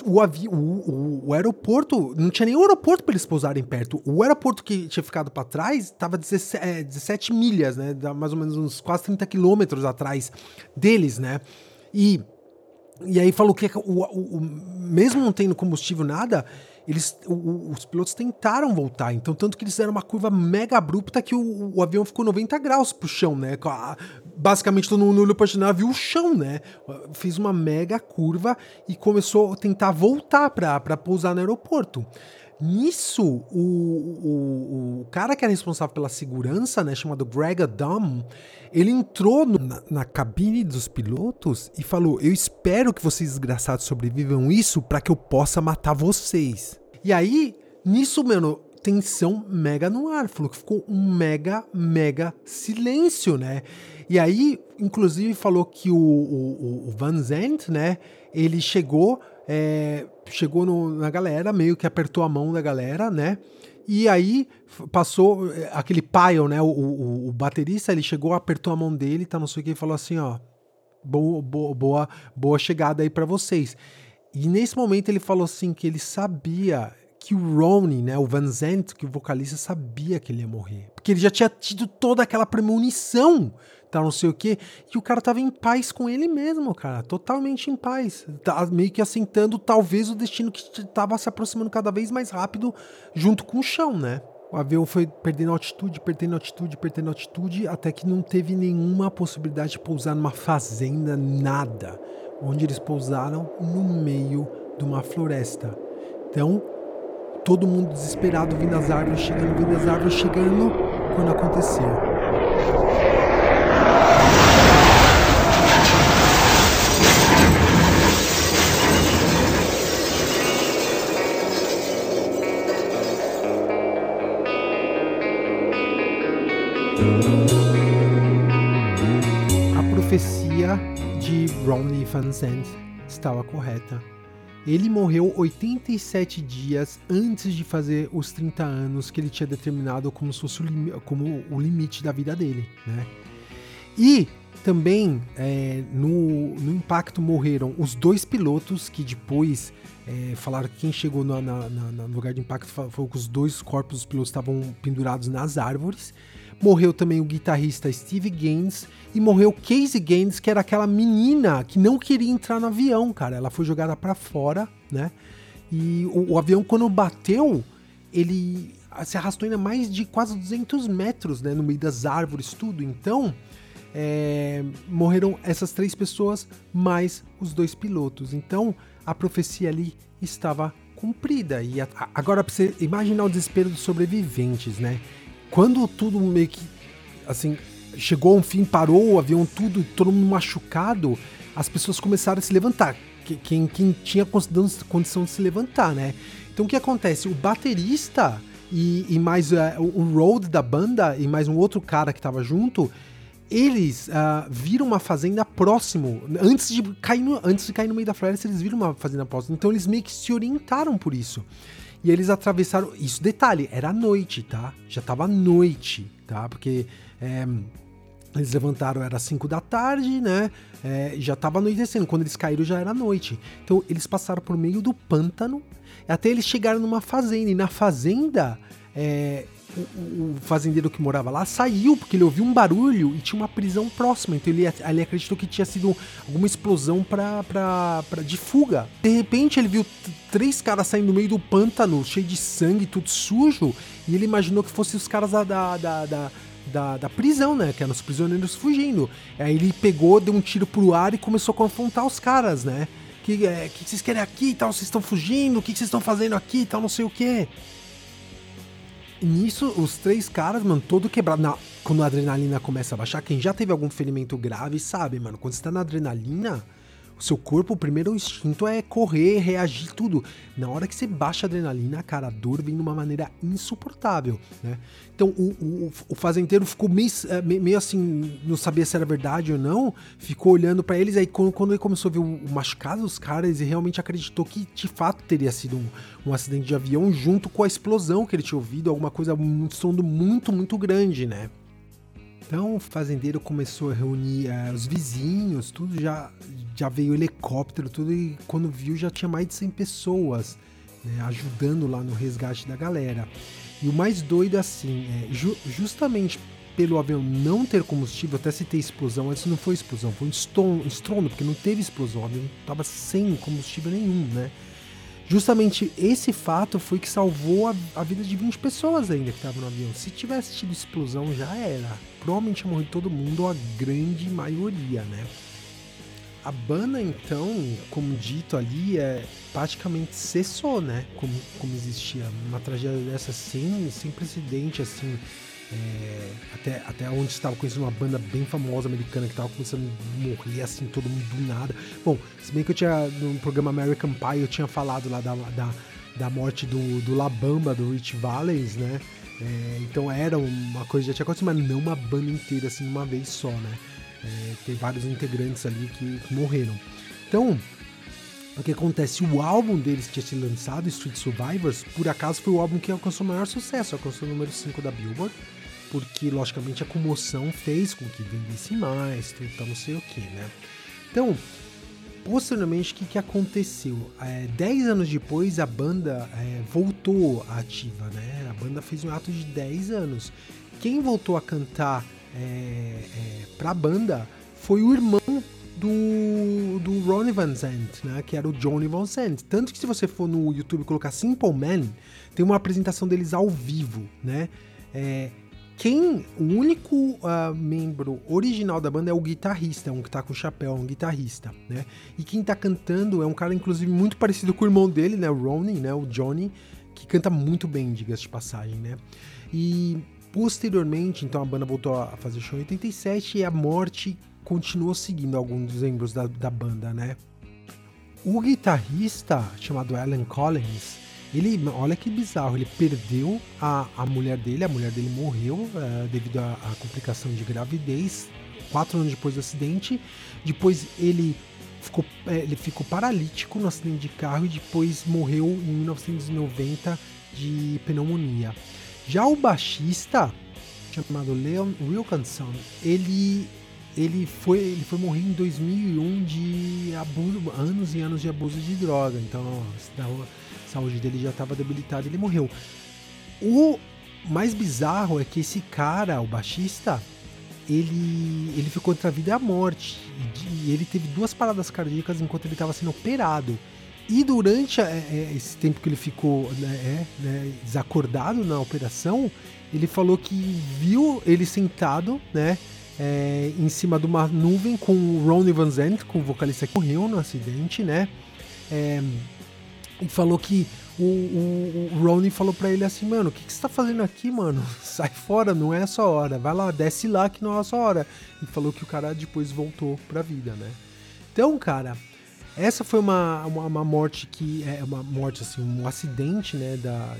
[0.06, 4.00] o, avi o, o, o aeroporto, não tinha nem aeroporto para eles pousarem perto.
[4.06, 7.96] O aeroporto que tinha ficado para trás estava 17, é, 17 milhas, né?
[8.14, 10.30] Mais ou menos uns quase 30 quilômetros atrás
[10.76, 11.40] deles, né?
[11.92, 12.20] E,
[13.04, 16.44] e aí falou que o- o- mesmo não tendo combustível, nada,
[16.88, 19.12] eles, o- os pilotos tentaram voltar.
[19.12, 22.58] Então, tanto que eles fizeram uma curva mega abrupta que o, o avião ficou 90
[22.58, 23.58] graus pro chão, né?
[24.36, 26.60] Basicamente, todo mundo olhou pra janela viu o chão, né?
[27.12, 28.56] Fez uma mega curva
[28.88, 32.04] e começou a tentar voltar pra pousar no aeroporto.
[32.60, 38.24] Nisso, o, o, o cara que era responsável pela segurança, né, chamado Greg Adam,
[38.72, 43.84] ele entrou no- na, na cabine dos pilotos e falou: Eu espero que vocês desgraçados
[43.84, 46.80] sobrevivam isso para que eu possa matar vocês.
[47.04, 47.54] E aí,
[47.84, 50.28] nisso, mano, tensão mega no ar.
[50.28, 53.62] Falou que ficou um mega, mega silêncio, né?
[54.10, 57.98] E aí, inclusive, falou que o, o, Van Zandt, né?
[58.34, 63.38] Ele chegou, é, chegou no, na galera, meio que apertou a mão da galera, né?
[63.86, 64.46] E aí
[64.92, 66.60] passou é, aquele Pyle, né?
[66.60, 69.70] O, o, o, baterista, ele chegou, apertou a mão dele, tá não sei o que,
[69.70, 70.38] e falou assim, ó,
[71.02, 73.74] boa, boa, boa, chegada aí para vocês.
[74.34, 78.46] E nesse momento ele falou assim que ele sabia que o Ronnie, né, o Van
[78.46, 82.22] Zandt, que o vocalista sabia que ele ia morrer, porque ele já tinha tido toda
[82.22, 83.54] aquela premonição
[83.90, 84.58] tal, não sei o quê.
[84.94, 87.02] E o cara tava em paz com ele mesmo, cara.
[87.02, 88.26] Totalmente em paz.
[88.42, 92.74] Tá meio que assentando talvez o destino que tava se aproximando cada vez mais rápido
[93.14, 94.20] junto com o chão, né?
[94.50, 99.72] O avião foi perdendo altitude, perdendo altitude, perdendo altitude, até que não teve nenhuma possibilidade
[99.72, 102.00] de pousar numa fazenda, nada.
[102.40, 105.76] Onde eles pousaram no meio de uma floresta.
[106.30, 106.62] Então,
[107.44, 110.72] todo mundo desesperado, vindo as árvores chegando, vindo as árvores chegando,
[111.14, 112.17] quando aconteceu.
[129.76, 130.78] A profecia
[131.20, 132.68] de Ronnie Van Zandt
[133.08, 134.02] estava correta.
[134.66, 140.30] Ele morreu 87 dias antes de fazer os 30 anos que ele tinha determinado como,
[140.30, 143.06] o, como o limite da vida dele, né?
[143.96, 144.28] E
[144.62, 149.72] também é, no, no impacto morreram os dois pilotos que depois
[150.06, 153.26] é, falaram que quem chegou no, na, na, no lugar de impacto foi que os
[153.26, 156.14] dois corpos dos pilotos estavam pendurados nas árvores.
[156.60, 161.78] Morreu também o guitarrista Steve Gaines e morreu Casey Gaines, que era aquela menina que
[161.78, 163.36] não queria entrar no avião, cara.
[163.36, 165.10] Ela foi jogada para fora, né?
[165.70, 167.62] E o, o, avião, quando bateu,
[168.12, 171.54] ele se arrastou ainda mais de quase 200 metros, né?
[171.54, 172.82] No meio das árvores, tudo.
[172.82, 173.34] Então,
[173.94, 178.34] é, morreram essas três pessoas, mais os dois pilotos.
[178.34, 178.74] Então,
[179.06, 181.62] a profecia ali estava cumprida.
[181.62, 185.00] E a, agora, pra você imaginar o desespero dos sobreviventes, né?
[185.50, 186.60] Quando tudo meio que
[187.26, 187.56] assim
[187.96, 191.18] chegou a um fim, parou o avião, tudo, todo mundo machucado,
[191.54, 192.96] as pessoas começaram a se levantar.
[193.42, 196.14] Quem, quem tinha condição de se levantar, né?
[196.52, 197.28] Então o que acontece?
[197.28, 198.40] O baterista
[198.72, 202.42] e, e mais uh, o road da banda e mais um outro cara que tava
[202.42, 202.90] junto,
[203.50, 206.22] eles uh, viram uma fazenda próximo.
[206.40, 209.26] Antes de, cair no, antes de cair no meio da floresta, eles viram uma fazenda
[209.26, 209.56] próxima.
[209.56, 211.44] Então eles meio que se orientaram por isso.
[212.02, 212.92] E eles atravessaram.
[212.98, 214.72] Isso, detalhe, era noite, tá?
[214.88, 216.48] Já tava noite, tá?
[216.48, 216.86] Porque
[217.20, 217.46] é,
[218.34, 220.50] eles levantaram, era 5 da tarde, né?
[220.84, 222.06] É, já tava anoitecendo.
[222.06, 223.38] Quando eles caíram, já era noite.
[223.64, 225.62] Então, eles passaram por meio do pântano
[226.08, 227.50] até eles chegaram numa fazenda.
[227.50, 228.58] E na fazenda,
[228.96, 229.44] é,
[229.76, 233.48] o, o, fazendeiro que morava lá saiu porque ele ouviu um barulho e tinha uma
[233.48, 234.36] prisão próxima.
[234.36, 235.96] Então ele, ele acreditou que tinha sido
[236.26, 238.88] alguma explosão pra, pra, pra, de fuga.
[239.02, 239.86] De repente ele viu
[240.30, 243.74] três caras saindo no meio do pântano, cheio de sangue, tudo sujo.
[244.06, 246.32] E ele imaginou que fossem os caras da, da, da, da
[246.68, 247.72] da, da, prisão, né?
[247.74, 249.08] Que eram os prisioneiros fugindo.
[249.38, 252.86] Aí ele pegou, deu um tiro pro ar e começou a confrontar os caras, né?
[253.24, 254.70] Que, é, que vocês querem aqui e tal?
[254.70, 255.58] Vocês estão fugindo?
[255.58, 256.80] O que, que vocês estão fazendo aqui e tal?
[256.80, 257.10] Não sei o
[259.20, 261.42] Nisso, os três caras, mano, todo quebrado.
[261.42, 265.36] Na, quando a adrenalina começa a baixar, quem já teve algum ferimento grave sabe, mano,
[265.36, 266.64] quando você tá na adrenalina,
[267.18, 270.22] o seu corpo, o primeiro instinto é correr, reagir, tudo.
[270.56, 274.38] Na hora que você baixa a adrenalina, cara, a dor vem de uma maneira insuportável,
[274.62, 274.78] né?
[275.14, 279.52] Então o, o, o fazendeiro ficou meio, é, meio, assim, não sabia se era verdade
[279.52, 281.16] ou não, ficou olhando para eles.
[281.16, 284.44] Aí quando, quando, ele começou a ver o, o machucado dos caras, ele realmente acreditou
[284.44, 285.86] que de fato teria sido um,
[286.26, 289.68] um, acidente de avião junto com a explosão que ele tinha ouvido, alguma coisa, um
[289.70, 291.50] som muito, muito grande, né?
[292.48, 296.30] Então o fazendeiro começou a reunir uh, os vizinhos, tudo já,
[296.74, 300.58] já veio helicóptero, tudo, e quando viu já tinha mais de 100 pessoas
[301.04, 303.28] né, ajudando lá no resgate da galera.
[303.82, 306.40] E o mais doido assim, é ju justamente
[306.74, 310.86] pelo avião não ter combustível, até se ter explosão, isso não foi explosão, foi um
[310.86, 314.50] estrondo, porque não teve explosão, o avião estava sem combustível nenhum, né?
[315.28, 319.60] Justamente esse fato foi que salvou a, a vida de 20 pessoas ainda que estavam
[319.60, 319.90] no avião.
[319.94, 321.98] Se tivesse tido explosão, já era.
[322.20, 325.26] Provavelmente ia morrer todo mundo, ou a grande maioria, né?
[326.42, 329.22] A banda, então, como dito ali, é
[329.52, 331.04] praticamente cessou, né?
[331.16, 335.18] Como, como existia uma tragédia dessa sem, sem precedente, assim.
[335.70, 340.26] É, até, até onde estava conhecendo uma banda bem famosa americana que estava começando a
[340.26, 341.74] morrer assim, todo mundo do nada.
[342.04, 345.34] Bom, se bem que eu tinha no programa American Pie eu tinha falado lá da,
[345.34, 345.70] da,
[346.16, 348.98] da morte do, do Labamba, do Rich Valens, né?
[349.40, 352.86] É, então era uma coisa que já tinha acontecido, mas não uma banda inteira assim
[352.88, 353.78] uma vez só, né?
[354.24, 356.78] É, tem vários integrantes ali que, que, morreram.
[357.28, 357.58] Então,
[358.56, 359.22] o que acontece?
[359.22, 363.24] O álbum deles tinha sido lançado, Street Survivors, por acaso foi o álbum que alcançou
[363.24, 365.32] o maior sucesso, alcançou o número 5 da Billboard,
[365.90, 370.50] porque logicamente a comoção fez com que vendesse mais, então não sei o que, né?
[371.10, 371.36] Então,
[372.24, 373.96] posteriormente, o que, que aconteceu?
[374.20, 378.46] É, dez anos depois, a banda é, voltou ativa, né?
[378.50, 380.32] A banda fez um ato de 10 anos.
[380.80, 385.42] Quem voltou a cantar é, é, pra banda foi o irmão
[385.76, 388.22] do, do Ronnie Van Zant, né?
[388.26, 389.42] Que era o Johnny Van Zant.
[389.48, 391.88] Tanto que se você for no YouTube colocar Simple Man,
[392.34, 394.48] tem uma apresentação deles ao vivo, né?
[394.92, 395.30] É,
[395.78, 400.34] quem, o único uh, membro original da banda é o guitarrista, um que tá com
[400.34, 401.86] chapéu, um guitarrista, né?
[402.18, 405.30] E quem tá cantando é um cara, inclusive, muito parecido com o irmão dele, né?
[405.30, 405.94] O Ronnie, né?
[405.94, 406.50] O Johnny,
[406.96, 408.96] que canta muito bem, diga-se de passagem, né?
[409.54, 410.02] E
[410.32, 415.36] posteriormente, então a banda voltou a fazer show em 87 e a morte continuou seguindo
[415.36, 417.16] alguns dos membros da, da banda, né?
[418.24, 424.64] O guitarrista, chamado Alan Collins, ele, olha que bizarro, ele perdeu a, a mulher dele,
[424.64, 428.28] a mulher dele morreu é, devido à complicação de gravidez,
[428.70, 430.00] quatro anos depois do acidente.
[430.44, 431.36] Depois ele
[431.80, 436.98] ficou, é, ele ficou paralítico no acidente de carro e depois morreu em 1990
[437.34, 438.54] de pneumonia.
[439.06, 440.32] Já o baixista,
[440.92, 442.52] chamado Leon Wilkinson,
[442.82, 443.46] ele
[443.96, 448.74] ele foi, ele foi morrer em 2001 de abuso, anos e anos de abuso de
[448.74, 449.18] droga.
[449.18, 449.62] Então,
[449.98, 452.48] a saúde dele já estava debilitada ele morreu.
[453.40, 453.78] O
[454.26, 457.02] mais bizarro é que esse cara, o baixista,
[457.68, 459.98] ele, ele ficou entre a vida e a morte.
[460.64, 463.58] E ele teve duas paradas cardíacas enquanto ele estava sendo operado.
[464.08, 469.30] E durante é, é, esse tempo que ele ficou né, é, né, desacordado na operação,
[469.72, 470.34] ele falou que
[470.80, 472.56] viu ele sentado, né?
[473.00, 476.74] É, em cima de uma nuvem com o Ron Van Zandt, com o vocalista que
[476.74, 478.08] morreu no acidente, né?
[478.70, 479.00] É,
[480.00, 480.66] e falou que
[480.98, 484.02] o, o, o Ronnie falou para ele assim, mano, o que, que você tá fazendo
[484.02, 484.64] aqui, mano?
[484.82, 486.38] Sai fora, não é a sua hora.
[486.38, 488.06] Vai lá, desce lá que não é a sua hora.
[488.42, 490.70] E falou que o cara depois voltou pra vida, né?
[491.32, 491.96] Então, cara,
[492.58, 497.16] essa foi uma, uma, uma, morte que é uma morte assim, um acidente, né, da,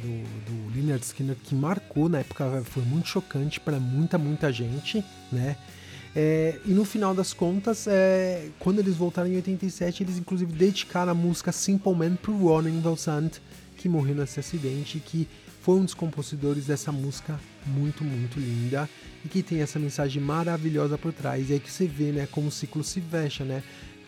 [0.00, 5.02] do, do Leonard Skinner que marcou na época, foi muito chocante para muita muita gente,
[5.30, 5.56] né?
[6.14, 11.12] É, e no final das contas, é, quando eles voltaram em 87, eles inclusive dedicaram
[11.12, 13.38] a música Simple Man pro Ronnie Valsant,
[13.78, 15.26] que morreu nesse acidente, que
[15.62, 18.88] foi um dos compositores dessa música muito, muito linda
[19.24, 21.48] e que tem essa mensagem maravilhosa por trás.
[21.48, 23.62] E aí que você vê, né, como o ciclo se fecha, né?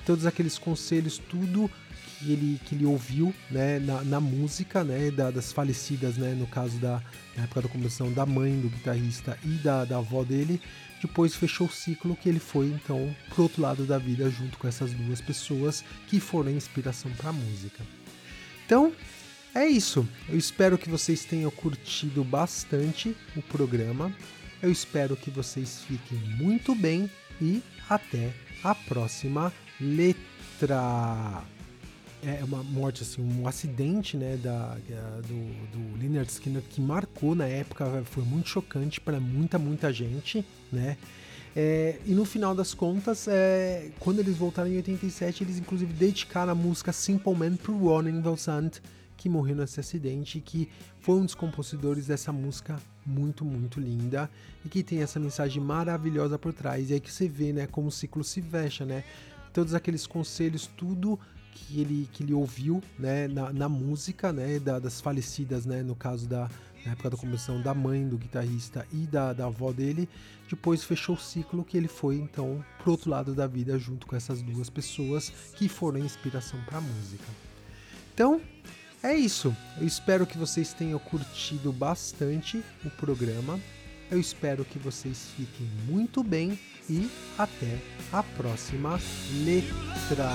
[0.04, 1.70] Todos aqueles conselhos, tudo
[2.18, 6.46] que ele, que ele ouviu, né, na, na música, né, da, das falecidas, né, no
[6.46, 7.02] caso da
[7.36, 10.60] época da composição da mãe do guitarrista e da, da avó dele,
[11.02, 14.66] depois fechou o ciclo que ele foi então pro outro lado da vida junto com
[14.66, 17.84] essas duas pessoas que foram inspiração para a música.
[18.64, 18.92] Então,
[19.54, 20.08] é isso.
[20.28, 24.10] Eu espero que vocês tenham curtido bastante o programa.
[24.62, 28.32] Eu espero que vocês fiquem muito bem e até
[28.62, 31.42] a próxima letra
[32.26, 34.76] é uma morte, assim, um acidente, né, da,
[35.26, 40.44] do, do Leonard Skinner que marcou na época, foi muito chocante para muita, muita gente,
[40.72, 40.96] né?
[41.56, 46.50] É, e no final das contas, é, quando eles voltaram em 87, eles inclusive dedicaram
[46.50, 48.80] a música Simple Man pro Ronnie Valsant,
[49.16, 50.68] que morreu nesse acidente, que
[50.98, 52.76] foi um dos compositores dessa música
[53.06, 54.28] muito, muito linda
[54.64, 56.90] e que tem essa mensagem maravilhosa por trás.
[56.90, 59.04] E aí que você vê, né, como o ciclo se fecha, né?
[59.54, 61.18] Todos aqueles conselhos, tudo
[61.54, 65.94] que ele, que ele ouviu né, na, na música né, da, das falecidas, né, no
[65.94, 66.50] caso da
[66.84, 70.08] na época da composição da mãe do guitarrista e da, da avó dele.
[70.48, 74.14] Depois fechou o ciclo que ele foi então pro outro lado da vida junto com
[74.14, 77.24] essas duas pessoas que foram inspiração para a música.
[78.12, 78.40] Então
[79.02, 79.56] é isso.
[79.80, 83.58] Eu espero que vocês tenham curtido bastante o programa.
[84.10, 86.58] Eu espero que vocês fiquem muito bem
[86.88, 87.78] e até
[88.12, 88.98] a próxima
[89.44, 90.30] letra.